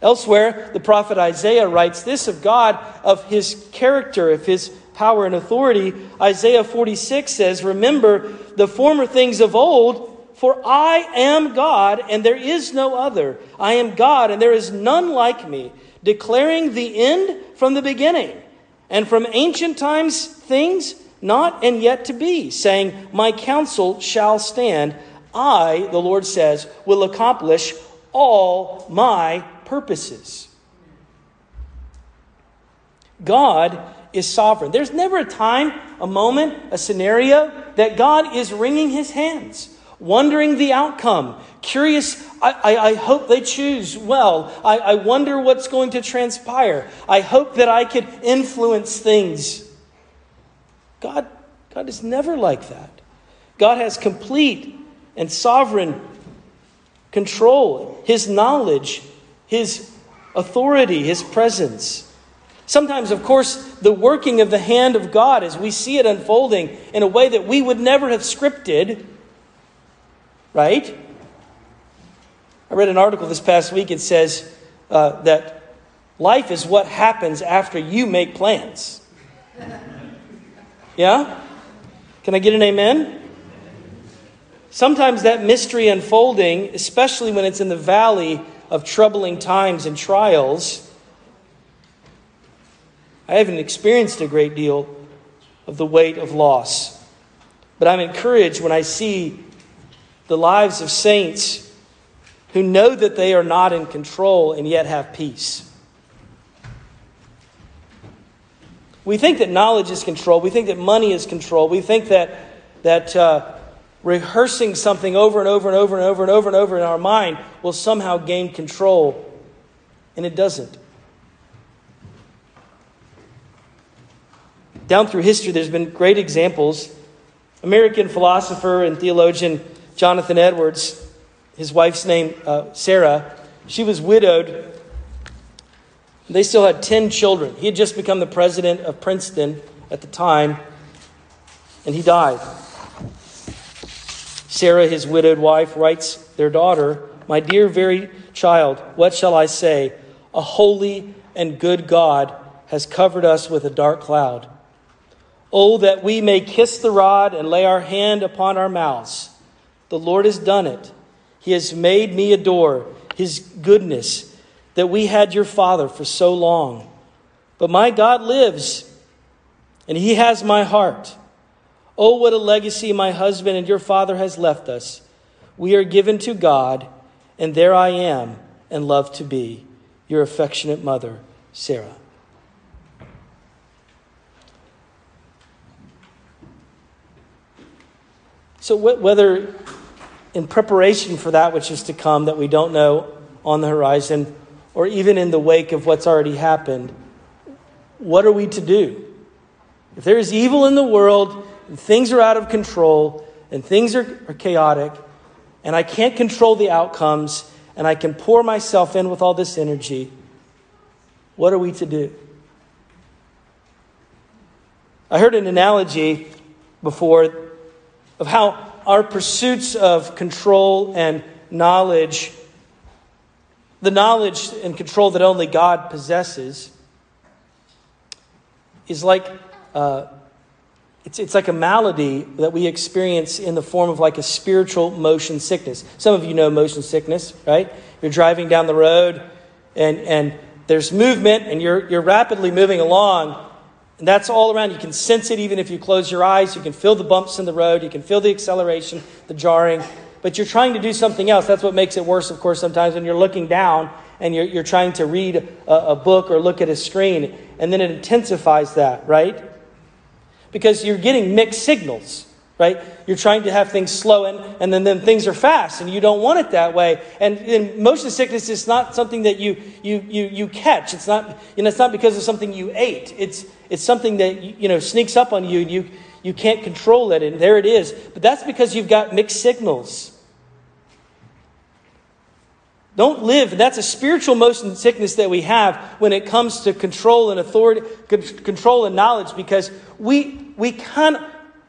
Elsewhere, 0.00 0.70
the 0.72 0.80
prophet 0.80 1.18
Isaiah 1.18 1.66
writes 1.66 2.02
this 2.02 2.28
of 2.28 2.40
God, 2.40 2.78
of 3.02 3.24
his 3.24 3.66
character, 3.72 4.30
of 4.30 4.46
his 4.46 4.70
power 4.98 5.26
and 5.26 5.34
authority. 5.36 5.94
Isaiah 6.20 6.64
46 6.64 7.30
says, 7.32 7.62
Remember 7.62 8.32
the 8.56 8.66
former 8.66 9.06
things 9.06 9.40
of 9.40 9.54
old, 9.54 10.34
for 10.34 10.60
I 10.66 11.08
am 11.14 11.54
God, 11.54 12.02
and 12.10 12.24
there 12.24 12.36
is 12.36 12.74
no 12.74 12.96
other. 12.96 13.38
I 13.60 13.74
am 13.74 13.94
God, 13.94 14.32
and 14.32 14.42
there 14.42 14.52
is 14.52 14.72
none 14.72 15.12
like 15.12 15.48
me, 15.48 15.70
declaring 16.02 16.74
the 16.74 17.00
end 17.00 17.40
from 17.54 17.74
the 17.74 17.82
beginning, 17.82 18.42
and 18.90 19.06
from 19.06 19.28
ancient 19.30 19.78
times 19.78 20.26
things 20.26 20.96
not 21.22 21.64
and 21.64 21.80
yet 21.80 22.06
to 22.06 22.12
be, 22.12 22.50
saying, 22.50 23.08
My 23.12 23.30
counsel 23.30 24.00
shall 24.00 24.40
stand. 24.40 24.96
I, 25.32 25.86
the 25.92 26.00
Lord 26.00 26.26
says, 26.26 26.66
will 26.86 27.04
accomplish 27.04 27.72
all 28.12 28.84
my 28.90 29.44
purposes. 29.64 30.48
God 33.24 33.94
is 34.12 34.26
sovereign. 34.26 34.72
There's 34.72 34.92
never 34.92 35.18
a 35.18 35.24
time, 35.24 35.72
a 36.00 36.06
moment, 36.06 36.54
a 36.70 36.78
scenario 36.78 37.52
that 37.76 37.96
God 37.96 38.34
is 38.34 38.52
wringing 38.52 38.90
his 38.90 39.10
hands, 39.10 39.76
wondering 39.98 40.56
the 40.58 40.72
outcome, 40.72 41.40
curious. 41.62 42.26
I, 42.40 42.52
I, 42.52 42.76
I 42.76 42.94
hope 42.94 43.28
they 43.28 43.40
choose 43.40 43.96
well. 43.96 44.52
I, 44.64 44.78
I 44.78 44.94
wonder 44.94 45.40
what's 45.40 45.68
going 45.68 45.90
to 45.90 46.02
transpire. 46.02 46.88
I 47.08 47.20
hope 47.20 47.56
that 47.56 47.68
I 47.68 47.84
could 47.84 48.06
influence 48.22 48.98
things. 48.98 49.64
God, 51.00 51.26
God 51.74 51.88
is 51.88 52.02
never 52.02 52.36
like 52.36 52.68
that. 52.68 52.90
God 53.58 53.78
has 53.78 53.98
complete 53.98 54.74
and 55.16 55.30
sovereign 55.30 56.00
control, 57.10 58.00
His 58.04 58.28
knowledge, 58.28 59.02
His 59.46 59.90
authority, 60.34 61.02
His 61.02 61.22
presence. 61.22 62.07
Sometimes, 62.68 63.10
of 63.10 63.22
course, 63.22 63.56
the 63.76 63.92
working 63.92 64.42
of 64.42 64.50
the 64.50 64.58
hand 64.58 64.94
of 64.94 65.10
God 65.10 65.42
as 65.42 65.56
we 65.56 65.70
see 65.70 65.96
it 65.96 66.04
unfolding 66.04 66.76
in 66.92 67.02
a 67.02 67.06
way 67.06 67.30
that 67.30 67.46
we 67.46 67.62
would 67.62 67.80
never 67.80 68.10
have 68.10 68.20
scripted, 68.20 69.06
right? 70.52 70.94
I 72.70 72.74
read 72.74 72.90
an 72.90 72.98
article 72.98 73.26
this 73.26 73.40
past 73.40 73.72
week. 73.72 73.90
It 73.90 74.02
says 74.02 74.54
uh, 74.90 75.22
that 75.22 75.74
life 76.18 76.50
is 76.50 76.66
what 76.66 76.86
happens 76.86 77.40
after 77.40 77.78
you 77.78 78.06
make 78.06 78.34
plans. 78.34 79.00
Yeah? 80.96 81.40
Can 82.24 82.34
I 82.34 82.40
get 82.40 82.54
an 82.54 82.62
amen? 82.62 83.22
Sometimes 84.70 85.22
that 85.22 85.44
mystery 85.44 85.86
unfolding, 85.86 86.74
especially 86.74 87.30
when 87.30 87.44
it's 87.44 87.60
in 87.60 87.68
the 87.68 87.76
valley 87.76 88.40
of 88.68 88.82
troubling 88.82 89.38
times 89.38 89.86
and 89.86 89.96
trials, 89.96 90.87
I 93.28 93.34
haven't 93.34 93.58
experienced 93.58 94.22
a 94.22 94.26
great 94.26 94.54
deal 94.54 94.88
of 95.66 95.76
the 95.76 95.84
weight 95.84 96.16
of 96.16 96.32
loss. 96.32 96.98
But 97.78 97.86
I'm 97.86 98.00
encouraged 98.00 98.62
when 98.62 98.72
I 98.72 98.80
see 98.80 99.44
the 100.26 100.38
lives 100.38 100.80
of 100.80 100.90
saints 100.90 101.70
who 102.54 102.62
know 102.62 102.94
that 102.94 103.16
they 103.16 103.34
are 103.34 103.44
not 103.44 103.74
in 103.74 103.86
control 103.86 104.54
and 104.54 104.66
yet 104.66 104.86
have 104.86 105.12
peace. 105.12 105.70
We 109.04 109.18
think 109.18 109.38
that 109.38 109.50
knowledge 109.50 109.90
is 109.90 110.02
control. 110.02 110.40
We 110.40 110.50
think 110.50 110.66
that 110.66 110.78
money 110.78 111.12
is 111.12 111.26
control. 111.26 111.68
We 111.68 111.82
think 111.82 112.08
that, 112.08 112.38
that 112.82 113.14
uh, 113.14 113.56
rehearsing 114.02 114.74
something 114.74 115.16
over 115.16 115.38
and 115.38 115.48
over 115.48 115.68
and 115.68 115.76
over 115.76 115.96
and 115.96 116.04
over 116.04 116.22
and 116.22 116.30
over 116.30 116.48
and 116.48 116.56
over 116.56 116.76
in 116.78 116.82
our 116.82 116.98
mind 116.98 117.38
will 117.62 117.72
somehow 117.72 118.16
gain 118.18 118.52
control. 118.52 119.24
And 120.16 120.26
it 120.26 120.34
doesn't. 120.34 120.76
Down 124.88 125.06
through 125.06 125.22
history, 125.22 125.52
there's 125.52 125.70
been 125.70 125.90
great 125.90 126.18
examples. 126.18 126.92
American 127.62 128.08
philosopher 128.08 128.82
and 128.82 128.98
theologian 128.98 129.64
Jonathan 129.94 130.38
Edwards, 130.38 131.06
his 131.56 131.72
wife's 131.72 132.04
name, 132.04 132.34
uh, 132.44 132.72
Sarah, 132.72 133.36
she 133.68 133.84
was 133.84 134.00
widowed 134.00 134.74
they 136.30 136.42
still 136.42 136.66
had 136.66 136.82
10 136.82 137.10
children. 137.10 137.54
He 137.56 137.66
had 137.66 137.76
just 137.76 137.96
become 137.96 138.20
the 138.20 138.26
president 138.26 138.80
of 138.80 139.00
Princeton 139.00 139.62
at 139.90 140.02
the 140.02 140.06
time, 140.06 140.58
and 141.86 141.94
he 141.94 142.02
died. 142.02 142.40
Sarah, 144.48 144.86
his 144.86 145.06
widowed 145.06 145.38
wife, 145.38 145.76
writes 145.76 146.16
their 146.36 146.50
daughter, 146.50 147.08
My 147.26 147.40
dear 147.40 147.68
very 147.68 148.10
child, 148.34 148.78
what 148.96 149.14
shall 149.14 149.34
I 149.34 149.46
say? 149.46 149.94
A 150.34 150.42
holy 150.42 151.14
and 151.34 151.58
good 151.58 151.86
God 151.86 152.34
has 152.66 152.84
covered 152.84 153.24
us 153.24 153.48
with 153.48 153.64
a 153.64 153.70
dark 153.70 154.00
cloud. 154.00 154.48
Oh, 155.52 155.78
that 155.78 156.04
we 156.04 156.20
may 156.20 156.40
kiss 156.40 156.78
the 156.78 156.90
rod 156.90 157.34
and 157.34 157.48
lay 157.48 157.64
our 157.64 157.80
hand 157.80 158.22
upon 158.22 158.58
our 158.58 158.68
mouths. 158.68 159.30
The 159.88 159.98
Lord 159.98 160.24
has 160.24 160.38
done 160.38 160.66
it. 160.66 160.92
He 161.40 161.52
has 161.52 161.74
made 161.74 162.14
me 162.14 162.32
adore 162.32 162.86
his 163.16 163.40
goodness 163.40 164.36
that 164.74 164.88
we 164.88 165.06
had 165.06 165.34
your 165.34 165.44
father 165.44 165.88
for 165.88 166.04
so 166.04 166.34
long. 166.34 166.88
But 167.56 167.70
my 167.70 167.90
God 167.90 168.22
lives, 168.22 168.88
and 169.88 169.98
he 169.98 170.14
has 170.14 170.44
my 170.44 170.64
heart. 170.64 171.16
Oh, 171.96 172.16
what 172.16 172.32
a 172.32 172.38
legacy 172.38 172.92
my 172.92 173.10
husband 173.10 173.56
and 173.56 173.66
your 173.66 173.80
father 173.80 174.16
has 174.16 174.38
left 174.38 174.68
us. 174.68 175.02
We 175.56 175.74
are 175.74 175.82
given 175.82 176.18
to 176.18 176.34
God, 176.34 176.86
and 177.38 177.54
there 177.54 177.74
I 177.74 177.88
am 177.88 178.36
and 178.70 178.86
love 178.86 179.12
to 179.14 179.24
be 179.24 179.66
your 180.06 180.22
affectionate 180.22 180.84
mother, 180.84 181.18
Sarah. 181.52 181.96
So, 188.68 188.76
whether 188.76 189.54
in 190.34 190.46
preparation 190.46 191.16
for 191.16 191.30
that 191.30 191.54
which 191.54 191.70
is 191.70 191.84
to 191.84 191.94
come 191.94 192.26
that 192.26 192.36
we 192.36 192.48
don't 192.48 192.74
know 192.74 193.16
on 193.42 193.62
the 193.62 193.68
horizon, 193.68 194.36
or 194.74 194.86
even 194.86 195.16
in 195.16 195.30
the 195.30 195.38
wake 195.38 195.72
of 195.72 195.86
what's 195.86 196.06
already 196.06 196.36
happened, 196.36 196.92
what 197.96 198.26
are 198.26 198.30
we 198.30 198.46
to 198.48 198.60
do? 198.60 199.06
If 199.96 200.04
there 200.04 200.18
is 200.18 200.34
evil 200.34 200.66
in 200.66 200.74
the 200.74 200.84
world, 200.84 201.48
and 201.68 201.80
things 201.80 202.12
are 202.12 202.20
out 202.20 202.36
of 202.36 202.50
control, 202.50 203.26
and 203.50 203.64
things 203.64 203.94
are, 203.94 204.22
are 204.28 204.34
chaotic, 204.34 204.92
and 205.64 205.74
I 205.74 205.82
can't 205.82 206.14
control 206.14 206.54
the 206.54 206.68
outcomes, 206.68 207.50
and 207.74 207.86
I 207.86 207.94
can 207.94 208.12
pour 208.12 208.42
myself 208.42 208.96
in 208.96 209.08
with 209.08 209.22
all 209.22 209.32
this 209.32 209.56
energy, 209.56 210.12
what 211.36 211.54
are 211.54 211.58
we 211.58 211.72
to 211.72 211.86
do? 211.86 212.14
I 215.10 215.18
heard 215.18 215.34
an 215.34 215.46
analogy 215.46 216.30
before 216.82 217.47
of 218.18 218.26
how 218.26 218.72
our 218.86 219.02
pursuits 219.02 219.74
of 219.74 220.16
control 220.16 220.92
and 220.96 221.22
knowledge 221.50 222.32
the 223.80 223.90
knowledge 223.90 224.50
and 224.64 224.76
control 224.76 225.12
that 225.12 225.22
only 225.22 225.46
God 225.46 225.88
possesses 225.90 226.72
is 228.88 229.04
like 229.04 229.30
uh, 229.74 230.06
it's, 231.04 231.18
it's 231.18 231.34
like 231.34 231.48
a 231.48 231.52
malady 231.52 232.22
that 232.36 232.52
we 232.52 232.66
experience 232.66 233.38
in 233.38 233.54
the 233.54 233.62
form 233.62 233.88
of 233.88 233.98
like 233.98 234.18
a 234.18 234.22
spiritual 234.22 234.90
motion 234.90 235.40
sickness. 235.40 235.84
Some 235.96 236.14
of 236.14 236.24
you 236.24 236.34
know 236.34 236.50
motion 236.50 236.82
sickness, 236.82 237.32
right? 237.46 237.72
You're 238.02 238.10
driving 238.10 238.48
down 238.48 238.66
the 238.66 238.74
road 238.74 239.22
and, 239.74 239.98
and 240.00 240.34
there's 240.66 240.92
movement 240.92 241.44
and 241.44 241.62
you're, 241.62 241.88
you're 241.88 242.02
rapidly 242.02 242.50
moving 242.50 242.80
along. 242.80 243.47
And 243.98 244.06
that's 244.06 244.30
all 244.30 244.54
around. 244.54 244.70
You 244.70 244.78
can 244.78 244.92
sense 244.92 245.30
it 245.30 245.38
even 245.38 245.58
if 245.58 245.70
you 245.70 245.78
close 245.78 246.10
your 246.10 246.22
eyes. 246.22 246.54
You 246.54 246.62
can 246.62 246.72
feel 246.72 246.94
the 246.94 247.04
bumps 247.04 247.38
in 247.38 247.46
the 247.46 247.52
road. 247.52 247.82
You 247.82 247.90
can 247.90 248.02
feel 248.02 248.20
the 248.20 248.30
acceleration, 248.30 249.02
the 249.26 249.34
jarring 249.34 249.82
but 250.22 250.36
you're 250.36 250.46
trying 250.46 250.74
to 250.74 250.80
do 250.80 250.92
something 250.92 251.30
else. 251.30 251.46
That's 251.46 251.62
what 251.62 251.74
makes 251.74 251.96
it 251.96 252.04
worse, 252.04 252.30
of 252.30 252.40
course, 252.40 252.60
sometimes 252.60 252.94
when 252.94 253.04
you're 253.04 253.14
looking 253.14 253.46
down 253.46 253.90
and 254.20 254.34
you're, 254.34 254.44
you're 254.44 254.64
trying 254.64 254.92
to 254.94 255.06
read 255.06 255.36
a, 255.66 255.90
a 255.90 255.96
book 255.96 256.30
or 256.30 256.40
look 256.40 256.60
at 256.60 256.68
a 256.68 256.76
screen, 256.76 257.36
and 257.58 257.72
then 257.72 257.80
it 257.80 257.90
intensifies 257.90 258.74
that, 258.74 259.06
right? 259.08 259.42
Because 260.50 260.84
you're 260.84 260.98
getting 260.98 261.34
mixed 261.34 261.62
signals 261.62 262.26
right? 262.58 262.80
You're 263.06 263.16
trying 263.16 263.44
to 263.44 263.52
have 263.52 263.70
things 263.70 263.92
slow 263.92 264.24
and, 264.24 264.56
and 264.60 264.72
then, 264.72 264.82
then 264.82 265.00
things 265.00 265.26
are 265.26 265.34
fast 265.34 265.80
and 265.80 265.88
you 265.88 266.00
don't 266.00 266.20
want 266.20 266.40
it 266.40 266.50
that 266.50 266.74
way. 266.74 267.00
And 267.20 267.38
in 267.38 267.82
motion 267.82 268.10
sickness 268.10 268.48
is 268.48 268.66
not 268.66 268.94
something 268.94 269.22
that 269.22 269.38
you, 269.38 269.62
you, 269.82 270.04
you, 270.08 270.24
you 270.26 270.48
catch. 270.48 270.92
It's 270.92 271.06
not, 271.06 271.38
you 271.56 271.62
know, 271.62 271.68
it's 271.68 271.78
not 271.78 271.92
because 271.92 272.16
of 272.16 272.22
something 272.22 272.52
you 272.52 272.72
ate. 272.74 273.14
It's, 273.16 273.46
it's 273.70 273.82
something 273.82 274.16
that, 274.16 274.42
you 274.42 274.68
know, 274.68 274.80
sneaks 274.80 275.16
up 275.16 275.32
on 275.32 275.44
you 275.44 275.60
and 275.60 275.70
you, 275.70 275.88
you 276.22 276.34
can't 276.34 276.64
control 276.64 277.12
it. 277.12 277.22
And 277.22 277.40
there 277.40 277.58
it 277.58 277.66
is. 277.66 277.92
But 277.92 278.22
that's 278.22 278.42
because 278.42 278.74
you've 278.74 278.88
got 278.88 279.14
mixed 279.14 279.40
signals. 279.40 280.16
Don't 282.96 283.22
live. 283.22 283.56
That's 283.56 283.78
a 283.78 283.82
spiritual 283.84 284.34
motion 284.34 284.74
sickness 284.74 285.14
that 285.14 285.30
we 285.30 285.42
have 285.42 285.76
when 286.00 286.12
it 286.12 286.26
comes 286.26 286.62
to 286.62 286.72
control 286.72 287.30
and 287.30 287.38
authority, 287.38 287.82
control 288.08 288.86
and 288.86 288.96
knowledge 288.96 289.36
because 289.36 289.70
we, 290.00 290.52
we 290.56 290.72
can't 290.72 291.22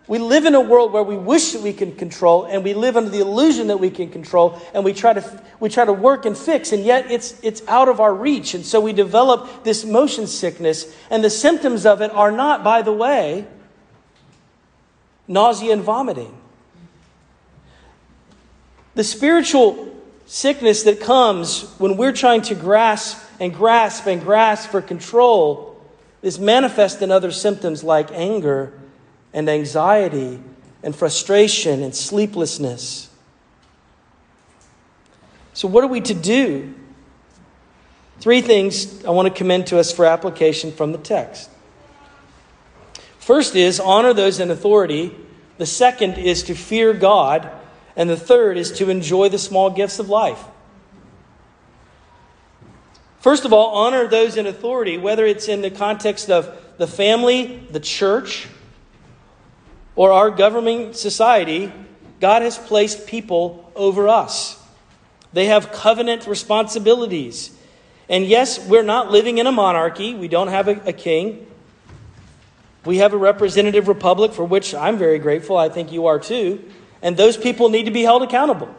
we 0.10 0.18
live 0.18 0.46
in 0.46 0.56
a 0.56 0.60
world 0.60 0.92
where 0.92 1.04
we 1.04 1.16
wish 1.16 1.52
that 1.52 1.62
we 1.62 1.72
can 1.72 1.96
control, 1.96 2.46
and 2.46 2.64
we 2.64 2.74
live 2.74 2.98
under 2.98 3.12
the 3.12 3.20
illusion 3.20 3.68
that 3.68 3.80
we 3.80 3.92
can 3.92 4.10
control, 4.10 4.60
and 4.74 4.84
we 4.84 4.92
try 4.92 5.14
to, 5.14 5.44
we 5.60 5.70
try 5.70 5.86
to 5.86 5.94
work 5.94 6.26
and 6.26 6.36
fix, 6.36 6.72
and 6.72 6.84
yet 6.84 7.12
it's, 7.12 7.40
it's 7.44 7.62
out 7.68 7.88
of 7.88 8.00
our 8.00 8.12
reach. 8.12 8.56
And 8.56 8.66
so 8.66 8.82
we 8.82 8.92
develop 8.92 9.64
this 9.64 9.86
motion 9.86 10.26
sickness, 10.26 10.92
and 11.12 11.24
the 11.24 11.30
symptoms 11.30 11.86
of 11.86 12.02
it 12.02 12.10
are 12.10 12.32
not, 12.32 12.64
by 12.64 12.82
the 12.82 12.92
way, 12.92 13.46
nausea 15.28 15.74
and 15.74 15.84
vomiting. 15.84 16.36
The 18.96 19.04
spiritual 19.04 19.96
sickness 20.26 20.82
that 20.84 21.02
comes 21.02 21.70
when 21.78 21.98
we're 21.98 22.14
trying 22.14 22.42
to 22.42 22.56
grasp 22.56 23.24
and 23.40 23.54
grasp 23.54 24.08
and 24.08 24.24
grasp 24.24 24.72
for 24.72 24.82
control 24.82 25.80
is 26.24 26.40
manifest 26.40 27.04
in 27.04 27.12
other 27.12 27.32
symptoms 27.32 27.84
like 27.84 28.12
anger 28.12 28.74
and 29.34 29.50
anxiety 29.50 30.40
and 30.84 30.96
frustration 30.96 31.84
and 31.84 31.96
sleeplessness. 31.96 33.10
So, 35.54 35.68
what 35.68 35.84
are 35.84 35.88
we 35.88 36.02
to 36.02 36.14
do? 36.14 36.74
Three 38.20 38.42
things 38.42 39.06
I 39.06 39.12
want 39.12 39.28
to 39.28 39.34
commend 39.34 39.68
to 39.68 39.80
us 39.80 39.92
for 39.92 40.06
application 40.06 40.72
from 40.72 40.92
the 40.92 40.98
text. 40.98 41.50
First 43.20 43.56
is 43.56 43.80
honor 43.80 44.14
those 44.14 44.40
in 44.40 44.52
authority. 44.52 45.16
The 45.58 45.66
second 45.66 46.18
is 46.18 46.44
to 46.44 46.56
fear 46.56 46.94
God. 46.94 47.50
And 47.96 48.10
the 48.10 48.18
third 48.18 48.58
is 48.58 48.72
to 48.74 48.90
enjoy 48.90 49.30
the 49.30 49.38
small 49.38 49.70
gifts 49.70 50.00
of 50.00 50.10
life. 50.10 50.44
First 53.20 53.44
of 53.44 53.52
all, 53.52 53.76
honor 53.76 54.08
those 54.08 54.38
in 54.38 54.48
authority, 54.48 54.98
whether 54.98 55.26
it's 55.26 55.50
in 55.50 55.62
the 55.62 55.70
context 55.70 56.30
of 56.30 56.58
the 56.78 56.88
family, 56.88 57.68
the 57.70 57.82
church, 57.82 58.48
or 60.00 60.14
our 60.14 60.32
governing 60.32 60.94
society, 60.94 61.70
God 62.22 62.42
has 62.42 62.58
placed 62.58 63.06
people 63.06 63.70
over 63.76 64.08
us. 64.08 64.58
They 65.34 65.48
have 65.48 65.74
covenant 65.74 66.26
responsibilities. 66.26 67.52
And 68.08 68.26
yes, 68.26 68.66
we're 68.66 68.82
not 68.82 69.12
living 69.12 69.40
in 69.40 69.46
a 69.46 69.52
monarchy, 69.52 70.16
we 70.16 70.30
don't 70.30 70.48
have 70.48 70.70
a, 70.70 70.80
a 70.88 70.94
king. 70.94 71.46
We 72.86 73.00
have 73.00 73.12
a 73.12 73.18
representative 73.18 73.90
republic 73.90 74.32
for 74.32 74.46
which 74.46 74.74
I'm 74.74 74.98
very 74.98 75.20
grateful. 75.20 75.58
I 75.58 75.68
think 75.68 75.92
you 75.92 76.06
are 76.06 76.18
too. 76.18 76.64
And 77.02 77.18
those 77.18 77.36
people 77.36 77.68
need 77.68 77.84
to 77.84 77.92
be 77.92 78.04
held 78.04 78.24
accountable. 78.24 78.74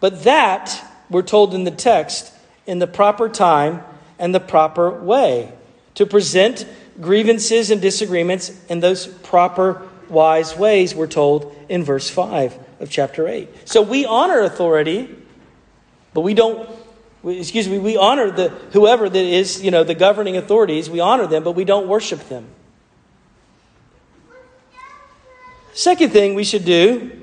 But 0.00 0.24
that, 0.24 0.84
we're 1.08 1.22
told 1.22 1.54
in 1.54 1.62
the 1.62 1.70
text, 1.70 2.34
in 2.66 2.80
the 2.80 2.88
proper 2.88 3.28
time 3.28 3.84
and 4.18 4.34
the 4.34 4.40
proper 4.40 4.90
way, 4.90 5.52
to 5.94 6.04
present 6.04 6.66
grievances 7.00 7.70
and 7.70 7.80
disagreements 7.80 8.52
in 8.68 8.80
those 8.80 9.06
proper, 9.06 9.86
wise 10.08 10.56
ways, 10.56 10.94
we're 10.94 11.06
told 11.06 11.54
in 11.68 11.84
verse 11.84 12.08
5 12.08 12.58
of 12.80 12.90
chapter 12.90 13.28
8. 13.28 13.68
So 13.68 13.82
we 13.82 14.04
honor 14.04 14.40
authority, 14.40 15.14
but 16.14 16.20
we 16.22 16.34
don't, 16.34 16.68
excuse 17.24 17.68
me, 17.68 17.78
we 17.78 17.96
honor 17.96 18.30
the, 18.30 18.48
whoever 18.72 19.08
that 19.08 19.24
is, 19.24 19.62
you 19.62 19.70
know, 19.70 19.84
the 19.84 19.94
governing 19.94 20.36
authorities, 20.36 20.88
we 20.88 21.00
honor 21.00 21.26
them, 21.26 21.42
but 21.44 21.52
we 21.52 21.64
don't 21.64 21.88
worship 21.88 22.28
them. 22.28 22.46
Second 25.74 26.10
thing 26.10 26.34
we 26.34 26.44
should 26.44 26.64
do 26.64 27.22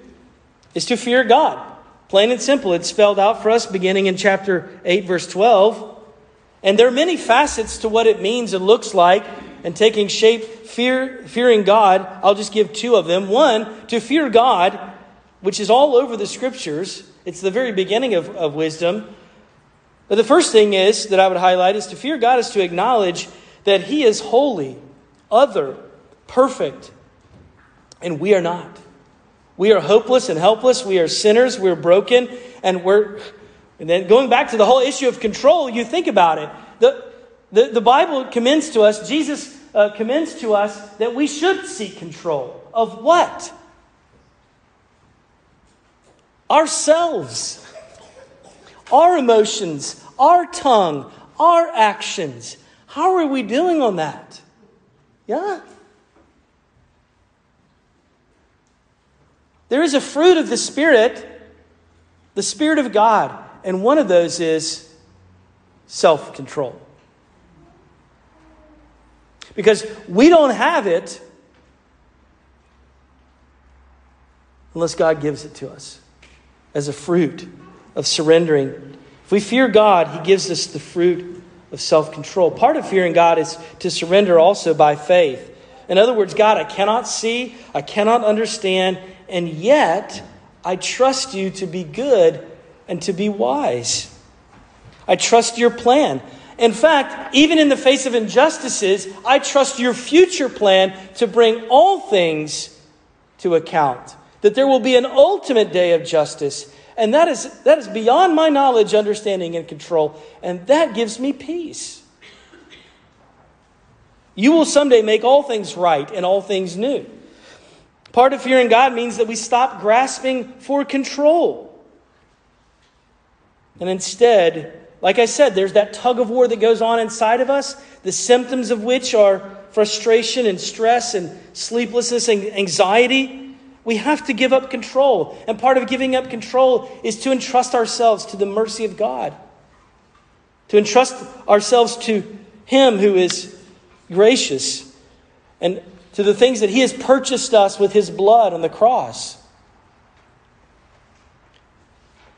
is 0.75 0.85
to 0.85 0.97
fear 0.97 1.23
God. 1.23 1.71
Plain 2.09 2.29
and 2.29 2.41
simple. 2.41 2.73
It's 2.73 2.87
spelled 2.87 3.17
out 3.17 3.41
for 3.41 3.49
us 3.49 3.65
beginning 3.65 4.05
in 4.05 4.15
chapter 4.15 4.69
8, 4.85 5.05
verse 5.05 5.27
12. 5.27 6.01
And 6.61 6.77
there 6.77 6.87
are 6.87 6.91
many 6.91 7.17
facets 7.17 7.79
to 7.79 7.89
what 7.89 8.05
it 8.05 8.21
means 8.21 8.53
and 8.53 8.65
looks 8.65 8.93
like 8.93 9.25
and 9.63 9.75
taking 9.75 10.07
shape, 10.07 10.43
fear, 10.43 11.23
fearing 11.25 11.63
God. 11.63 12.07
I'll 12.21 12.35
just 12.35 12.51
give 12.51 12.73
two 12.73 12.95
of 12.95 13.05
them. 13.05 13.29
One, 13.29 13.87
to 13.87 13.99
fear 13.99 14.29
God, 14.29 14.79
which 15.41 15.59
is 15.59 15.69
all 15.69 15.95
over 15.95 16.17
the 16.17 16.27
scriptures. 16.27 17.09
It's 17.25 17.41
the 17.41 17.51
very 17.51 17.71
beginning 17.71 18.15
of, 18.15 18.29
of 18.35 18.53
wisdom. 18.53 19.07
But 20.07 20.15
the 20.15 20.23
first 20.23 20.51
thing 20.51 20.73
is 20.73 21.07
that 21.07 21.19
I 21.19 21.27
would 21.27 21.37
highlight 21.37 21.75
is 21.75 21.87
to 21.87 21.95
fear 21.95 22.17
God 22.17 22.39
is 22.39 22.49
to 22.51 22.61
acknowledge 22.61 23.29
that 23.63 23.83
He 23.83 24.03
is 24.03 24.19
holy, 24.19 24.77
other, 25.31 25.77
perfect, 26.27 26.91
and 28.01 28.19
we 28.19 28.35
are 28.35 28.41
not. 28.41 28.79
We 29.55 29.71
are 29.71 29.79
hopeless 29.79 30.29
and 30.29 30.37
helpless. 30.37 30.85
We 30.85 30.99
are 30.99 31.07
sinners. 31.07 31.59
We're 31.59 31.75
broken. 31.75 32.27
And 32.63 32.83
we're. 32.83 33.19
And 33.79 33.89
then 33.89 34.07
going 34.07 34.29
back 34.29 34.51
to 34.51 34.57
the 34.57 34.65
whole 34.65 34.79
issue 34.79 35.07
of 35.07 35.19
control, 35.19 35.69
you 35.69 35.83
think 35.83 36.07
about 36.07 36.37
it. 36.37 36.49
The, 36.79 37.12
the, 37.53 37.67
the 37.67 37.81
Bible 37.81 38.25
commends 38.25 38.71
to 38.71 38.81
us, 38.81 39.07
Jesus 39.07 39.55
uh, 39.75 39.91
commends 39.91 40.41
to 40.41 40.55
us 40.55 40.89
that 40.95 41.13
we 41.13 41.27
should 41.27 41.67
seek 41.67 41.97
control. 41.97 42.67
Of 42.73 43.03
what? 43.03 43.53
Ourselves, 46.49 47.63
our 48.91 49.17
emotions, 49.17 50.03
our 50.17 50.47
tongue, 50.47 51.11
our 51.39 51.67
actions. 51.67 52.57
How 52.87 53.15
are 53.17 53.27
we 53.27 53.43
doing 53.43 53.83
on 53.83 53.97
that? 53.97 54.41
Yeah? 55.27 55.61
There 59.69 59.83
is 59.83 59.93
a 59.93 60.01
fruit 60.01 60.37
of 60.37 60.49
the 60.49 60.57
Spirit, 60.57 61.23
the 62.33 62.43
Spirit 62.43 62.79
of 62.79 62.91
God, 62.91 63.37
and 63.63 63.83
one 63.83 63.99
of 63.99 64.07
those 64.07 64.39
is 64.39 64.91
self 65.85 66.33
control. 66.33 66.82
Because 69.55 69.85
we 70.07 70.29
don't 70.29 70.51
have 70.51 70.87
it 70.87 71.21
unless 74.73 74.95
God 74.95 75.21
gives 75.21 75.45
it 75.45 75.53
to 75.55 75.69
us 75.69 75.99
as 76.73 76.87
a 76.87 76.93
fruit 76.93 77.47
of 77.95 78.07
surrendering. 78.07 78.97
If 79.25 79.31
we 79.31 79.39
fear 79.39 79.67
God, 79.67 80.07
He 80.07 80.25
gives 80.25 80.49
us 80.49 80.67
the 80.67 80.79
fruit 80.79 81.43
of 81.71 81.79
self 81.79 82.11
control. 82.11 82.51
Part 82.51 82.77
of 82.77 82.87
fearing 82.87 83.13
God 83.13 83.37
is 83.37 83.57
to 83.79 83.91
surrender 83.91 84.39
also 84.39 84.73
by 84.73 84.95
faith. 84.95 85.49
In 85.89 85.97
other 85.97 86.13
words, 86.13 86.33
God, 86.33 86.57
I 86.57 86.63
cannot 86.63 87.07
see, 87.07 87.55
I 87.73 87.81
cannot 87.81 88.23
understand, 88.23 88.99
and 89.27 89.47
yet 89.49 90.23
I 90.63 90.75
trust 90.77 91.33
you 91.33 91.49
to 91.51 91.67
be 91.67 91.83
good 91.83 92.45
and 92.87 93.01
to 93.03 93.13
be 93.13 93.29
wise. 93.29 94.09
I 95.07 95.15
trust 95.17 95.57
your 95.57 95.69
plan. 95.69 96.21
In 96.57 96.73
fact, 96.73 97.33
even 97.35 97.57
in 97.57 97.69
the 97.69 97.77
face 97.77 98.05
of 98.05 98.15
injustices, 98.15 99.07
I 99.25 99.39
trust 99.39 99.79
your 99.79 99.93
future 99.93 100.49
plan 100.49 100.97
to 101.15 101.27
bring 101.27 101.67
all 101.69 101.99
things 101.99 102.79
to 103.39 103.55
account. 103.55 104.15
That 104.41 104.55
there 104.55 104.67
will 104.67 104.79
be 104.79 104.95
an 104.95 105.05
ultimate 105.05 105.71
day 105.71 105.93
of 105.93 106.05
justice. 106.05 106.73
And 106.95 107.13
that 107.13 107.27
is, 107.27 107.49
that 107.61 107.77
is 107.77 107.87
beyond 107.87 108.35
my 108.35 108.49
knowledge, 108.49 108.93
understanding, 108.93 109.55
and 109.55 109.67
control. 109.67 110.21
And 110.41 110.65
that 110.67 110.93
gives 110.93 111.19
me 111.19 111.33
peace. 111.33 112.03
You 114.35 114.51
will 114.51 114.65
someday 114.65 115.01
make 115.01 115.23
all 115.23 115.43
things 115.43 115.75
right 115.75 116.09
and 116.11 116.25
all 116.25 116.41
things 116.41 116.75
new. 116.75 117.05
Part 118.11 118.33
of 118.33 118.41
fearing 118.41 118.67
God 118.67 118.93
means 118.93 119.17
that 119.17 119.27
we 119.27 119.35
stop 119.35 119.81
grasping 119.81 120.53
for 120.59 120.85
control. 120.85 121.69
And 123.79 123.89
instead, 123.89 124.82
like 125.03 125.19
I 125.19 125.25
said, 125.25 125.53
there's 125.53 125.73
that 125.73 125.91
tug 125.91 126.21
of 126.21 126.29
war 126.29 126.47
that 126.47 126.61
goes 126.61 126.81
on 126.81 126.97
inside 126.97 127.41
of 127.41 127.49
us, 127.49 127.75
the 128.03 128.11
symptoms 128.13 128.71
of 128.71 128.85
which 128.85 129.13
are 129.13 129.57
frustration 129.71 130.45
and 130.45 130.59
stress 130.59 131.13
and 131.13 131.37
sleeplessness 131.51 132.29
and 132.29 132.45
anxiety. 132.45 133.57
We 133.83 133.97
have 133.97 134.25
to 134.27 134.33
give 134.33 134.53
up 134.53 134.71
control. 134.71 135.37
And 135.45 135.59
part 135.59 135.77
of 135.77 135.87
giving 135.87 136.15
up 136.15 136.29
control 136.29 136.89
is 137.03 137.19
to 137.23 137.33
entrust 137.33 137.75
ourselves 137.75 138.25
to 138.27 138.37
the 138.37 138.45
mercy 138.45 138.85
of 138.85 138.95
God, 138.95 139.35
to 140.69 140.77
entrust 140.77 141.15
ourselves 141.49 141.97
to 142.05 142.23
Him 142.63 142.97
who 142.97 143.15
is 143.15 143.61
gracious, 144.09 144.89
and 145.59 145.83
to 146.13 146.23
the 146.23 146.33
things 146.33 146.61
that 146.61 146.69
He 146.69 146.79
has 146.79 146.93
purchased 146.93 147.53
us 147.53 147.77
with 147.77 147.91
His 147.91 148.09
blood 148.09 148.53
on 148.53 148.61
the 148.61 148.69
cross. 148.69 149.42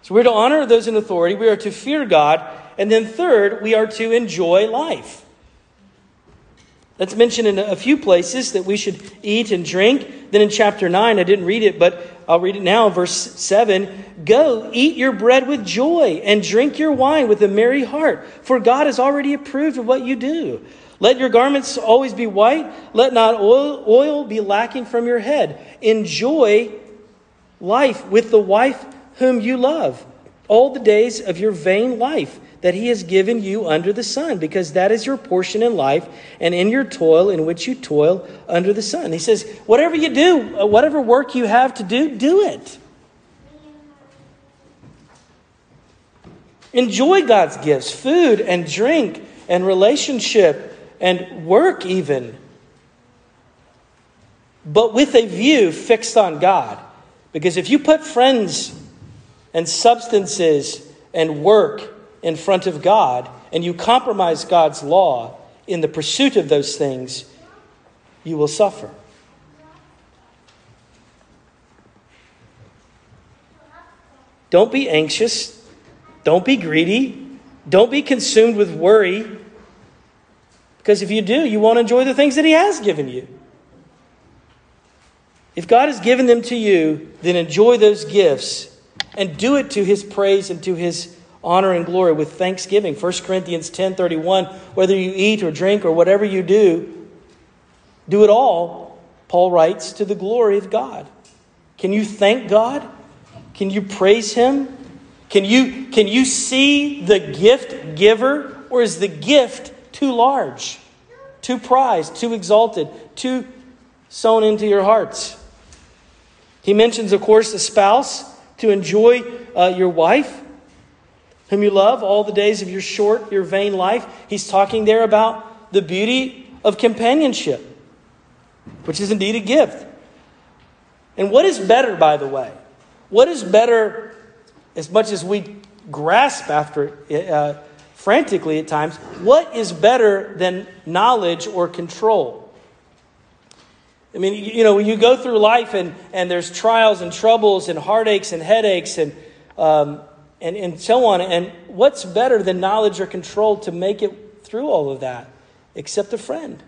So 0.05 0.13
we're 0.13 0.21
to 0.21 0.31
honor 0.31 0.67
those 0.67 0.87
in 0.87 0.95
authority, 0.95 1.33
we 1.33 1.49
are 1.49 1.55
to 1.55 1.71
fear 1.71 2.05
God, 2.05 2.47
and 2.77 2.91
then 2.91 3.07
third, 3.07 3.63
we 3.63 3.73
are 3.73 3.87
to 3.87 4.11
enjoy 4.11 4.69
life. 4.69 5.25
That's 6.97 7.15
mentioned 7.15 7.47
in 7.47 7.57
a 7.57 7.75
few 7.75 7.97
places 7.97 8.51
that 8.51 8.65
we 8.65 8.77
should 8.77 9.01
eat 9.23 9.49
and 9.49 9.65
drink. 9.65 10.29
Then 10.29 10.41
in 10.41 10.49
chapter 10.51 10.89
9, 10.89 11.17
I 11.17 11.23
didn't 11.23 11.45
read 11.45 11.63
it, 11.63 11.79
but 11.79 12.05
I'll 12.29 12.39
read 12.39 12.55
it 12.55 12.61
now, 12.61 12.89
verse 12.89 13.13
7 13.13 14.05
Go, 14.23 14.69
eat 14.71 14.95
your 14.95 15.11
bread 15.11 15.47
with 15.47 15.65
joy, 15.65 16.21
and 16.23 16.43
drink 16.43 16.77
your 16.77 16.91
wine 16.91 17.27
with 17.27 17.41
a 17.41 17.47
merry 17.47 17.83
heart, 17.83 18.27
for 18.43 18.59
God 18.59 18.85
has 18.85 18.99
already 18.99 19.33
approved 19.33 19.79
of 19.79 19.87
what 19.87 20.05
you 20.05 20.15
do. 20.15 20.63
Let 20.99 21.17
your 21.17 21.29
garments 21.29 21.79
always 21.79 22.13
be 22.13 22.27
white, 22.27 22.71
let 22.93 23.11
not 23.11 23.41
oil, 23.41 23.83
oil 23.87 24.23
be 24.23 24.39
lacking 24.39 24.85
from 24.85 25.07
your 25.07 25.17
head. 25.17 25.59
Enjoy 25.81 26.71
life 27.59 28.05
with 28.05 28.29
the 28.29 28.39
wife 28.39 28.85
whom 29.15 29.39
you 29.39 29.57
love 29.57 30.05
all 30.47 30.73
the 30.73 30.79
days 30.79 31.19
of 31.21 31.37
your 31.37 31.51
vain 31.51 31.97
life 31.99 32.39
that 32.61 32.73
he 32.73 32.87
has 32.87 33.03
given 33.03 33.43
you 33.43 33.67
under 33.67 33.93
the 33.93 34.03
sun, 34.03 34.39
because 34.39 34.73
that 34.73 34.91
is 34.91 35.05
your 35.05 35.17
portion 35.17 35.61
in 35.61 35.75
life 35.75 36.07
and 36.39 36.55
in 36.55 36.69
your 36.69 36.83
toil 36.83 37.29
in 37.29 37.45
which 37.45 37.67
you 37.67 37.75
toil 37.75 38.27
under 38.47 38.73
the 38.73 38.81
sun. 38.81 39.11
He 39.11 39.19
says, 39.19 39.47
whatever 39.65 39.95
you 39.95 40.09
do, 40.09 40.59
uh, 40.59 40.65
whatever 40.65 40.99
work 40.99 41.35
you 41.35 41.45
have 41.45 41.75
to 41.75 41.83
do, 41.83 42.15
do 42.15 42.41
it. 42.47 42.79
Enjoy 46.73 47.25
God's 47.25 47.57
gifts, 47.57 47.91
food 47.91 48.41
and 48.41 48.69
drink 48.69 49.23
and 49.47 49.65
relationship 49.65 50.77
and 50.99 51.45
work, 51.45 51.85
even. 51.85 52.37
But 54.65 54.93
with 54.93 55.15
a 55.15 55.27
view 55.27 55.71
fixed 55.71 56.17
on 56.17 56.39
God. 56.39 56.79
Because 57.31 57.57
if 57.57 57.69
you 57.69 57.79
put 57.79 58.03
friends 58.03 58.73
and 59.55 59.69
substances 59.69 60.85
and 61.13 61.41
work 61.41 61.81
in 62.21 62.35
front 62.35 62.67
of 62.67 62.81
God 62.81 63.29
and 63.53 63.63
you 63.63 63.73
compromise 63.73 64.43
God's 64.43 64.83
law 64.83 65.37
in 65.65 65.79
the 65.79 65.87
pursuit 65.87 66.35
of 66.35 66.49
those 66.49 66.75
things, 66.75 67.23
you 68.25 68.35
will 68.35 68.49
suffer. 68.49 68.91
Don't 74.49 74.73
be 74.73 74.89
anxious. 74.89 75.65
Don't 76.25 76.43
be 76.43 76.57
greedy. 76.57 77.39
Don't 77.67 77.89
be 77.89 78.01
consumed 78.01 78.57
with 78.57 78.75
worry. 78.75 79.39
Because 80.79 81.01
if 81.01 81.09
you 81.09 81.21
do, 81.21 81.47
you 81.47 81.61
won't 81.61 81.79
enjoy 81.79 82.03
the 82.03 82.13
things 82.13 82.35
that 82.35 82.43
He 82.43 82.51
has 82.51 82.81
given 82.81 83.07
you. 83.07 83.25
If 85.55 85.65
God 85.65 85.87
has 85.87 86.01
given 86.01 86.25
them 86.25 86.41
to 86.43 86.55
you, 86.55 87.13
then 87.21 87.37
enjoy 87.37 87.77
those 87.77 88.03
gifts 88.03 88.74
and 89.17 89.37
do 89.37 89.55
it 89.55 89.71
to 89.71 89.83
His 89.83 90.03
praise 90.03 90.49
and 90.49 90.63
to 90.63 90.75
His 90.75 91.15
honor 91.43 91.71
and 91.71 91.85
glory 91.85 92.11
with 92.11 92.33
thanksgiving. 92.33 92.95
1 92.95 93.23
Corinthians 93.23 93.69
10:31, 93.69 94.53
whether 94.73 94.95
you 94.95 95.13
eat 95.15 95.43
or 95.43 95.51
drink 95.51 95.85
or 95.85 95.91
whatever 95.91 96.25
you 96.25 96.41
do, 96.41 97.07
do 98.09 98.23
it 98.23 98.29
all, 98.29 98.99
Paul 99.27 99.51
writes, 99.51 99.93
to 99.93 100.05
the 100.05 100.15
glory 100.15 100.57
of 100.57 100.69
God. 100.69 101.07
Can 101.77 101.93
you 101.93 102.03
thank 102.03 102.49
God? 102.49 102.87
Can 103.53 103.69
you 103.69 103.81
praise 103.81 104.33
him? 104.33 104.75
Can 105.29 105.45
you 105.45 105.87
can 105.87 106.07
you 106.07 106.25
see 106.25 107.01
the 107.01 107.19
gift 107.19 107.95
giver 107.95 108.63
or 108.69 108.81
is 108.81 108.99
the 108.99 109.07
gift 109.07 109.71
too 109.93 110.13
large, 110.13 110.79
too 111.41 111.57
prized, 111.57 112.15
too 112.15 112.33
exalted, 112.33 112.87
too 113.15 113.47
sown 114.09 114.43
into 114.43 114.67
your 114.67 114.83
hearts? 114.83 115.37
He 116.61 116.73
mentions 116.73 117.11
of 117.11 117.21
course 117.21 117.51
the 117.51 117.59
spouse 117.59 118.34
to 118.57 118.69
enjoy 118.69 119.21
uh, 119.55 119.73
your 119.75 119.89
wife 119.89 120.41
whom 121.49 121.61
you 121.61 121.69
love 121.69 122.03
all 122.03 122.23
the 122.23 122.31
days 122.31 122.61
of 122.61 122.69
your 122.69 122.81
short, 122.81 123.31
your 123.31 123.43
vain 123.43 123.73
life. 123.73 124.05
He's 124.27 124.47
talking 124.47 124.85
there 124.85 125.03
about 125.03 125.71
the 125.71 125.81
beauty 125.81 126.51
of 126.63 126.77
companionship, 126.77 127.61
which 128.85 128.99
is 128.99 129.11
indeed 129.11 129.35
a 129.35 129.39
gift. 129.39 129.85
And 131.17 131.31
what 131.31 131.45
is 131.45 131.59
better, 131.59 131.95
by 131.95 132.17
the 132.17 132.27
way? 132.27 132.51
What 133.09 133.27
is 133.27 133.43
better, 133.43 134.15
as 134.75 134.89
much 134.89 135.11
as 135.11 135.23
we 135.23 135.57
grasp 135.91 136.49
after 136.49 136.97
it 137.07 137.29
uh, 137.29 137.59
frantically 137.93 138.59
at 138.59 138.67
times, 138.67 138.97
what 139.21 139.55
is 139.55 139.71
better 139.71 140.33
than 140.35 140.67
knowledge 140.85 141.47
or 141.47 141.67
control? 141.67 142.44
I 144.15 144.17
mean, 144.17 144.45
you 144.45 144.63
know, 144.63 144.75
when 144.75 144.85
you 144.85 144.95
go 144.95 145.17
through 145.17 145.39
life 145.39 145.73
and, 145.73 145.93
and 146.13 146.31
there's 146.31 146.49
trials 146.49 147.01
and 147.01 147.11
troubles 147.11 147.67
and 147.67 147.77
heartaches 147.77 148.31
and 148.31 148.41
headaches 148.41 148.97
and 148.97 149.13
um, 149.57 150.01
and, 150.41 150.55
and 150.55 150.79
so 150.79 151.05
on. 151.05 151.21
And 151.21 151.51
what's 151.67 152.05
better 152.05 152.41
than 152.41 152.59
knowledge 152.59 152.99
or 152.99 153.05
control 153.05 153.57
to 153.59 153.71
make 153.71 154.01
it 154.01 154.43
through 154.43 154.67
all 154.67 154.91
of 154.91 154.99
that 155.01 155.29
except 155.73 156.13
a 156.13 156.17
friend? 156.17 156.61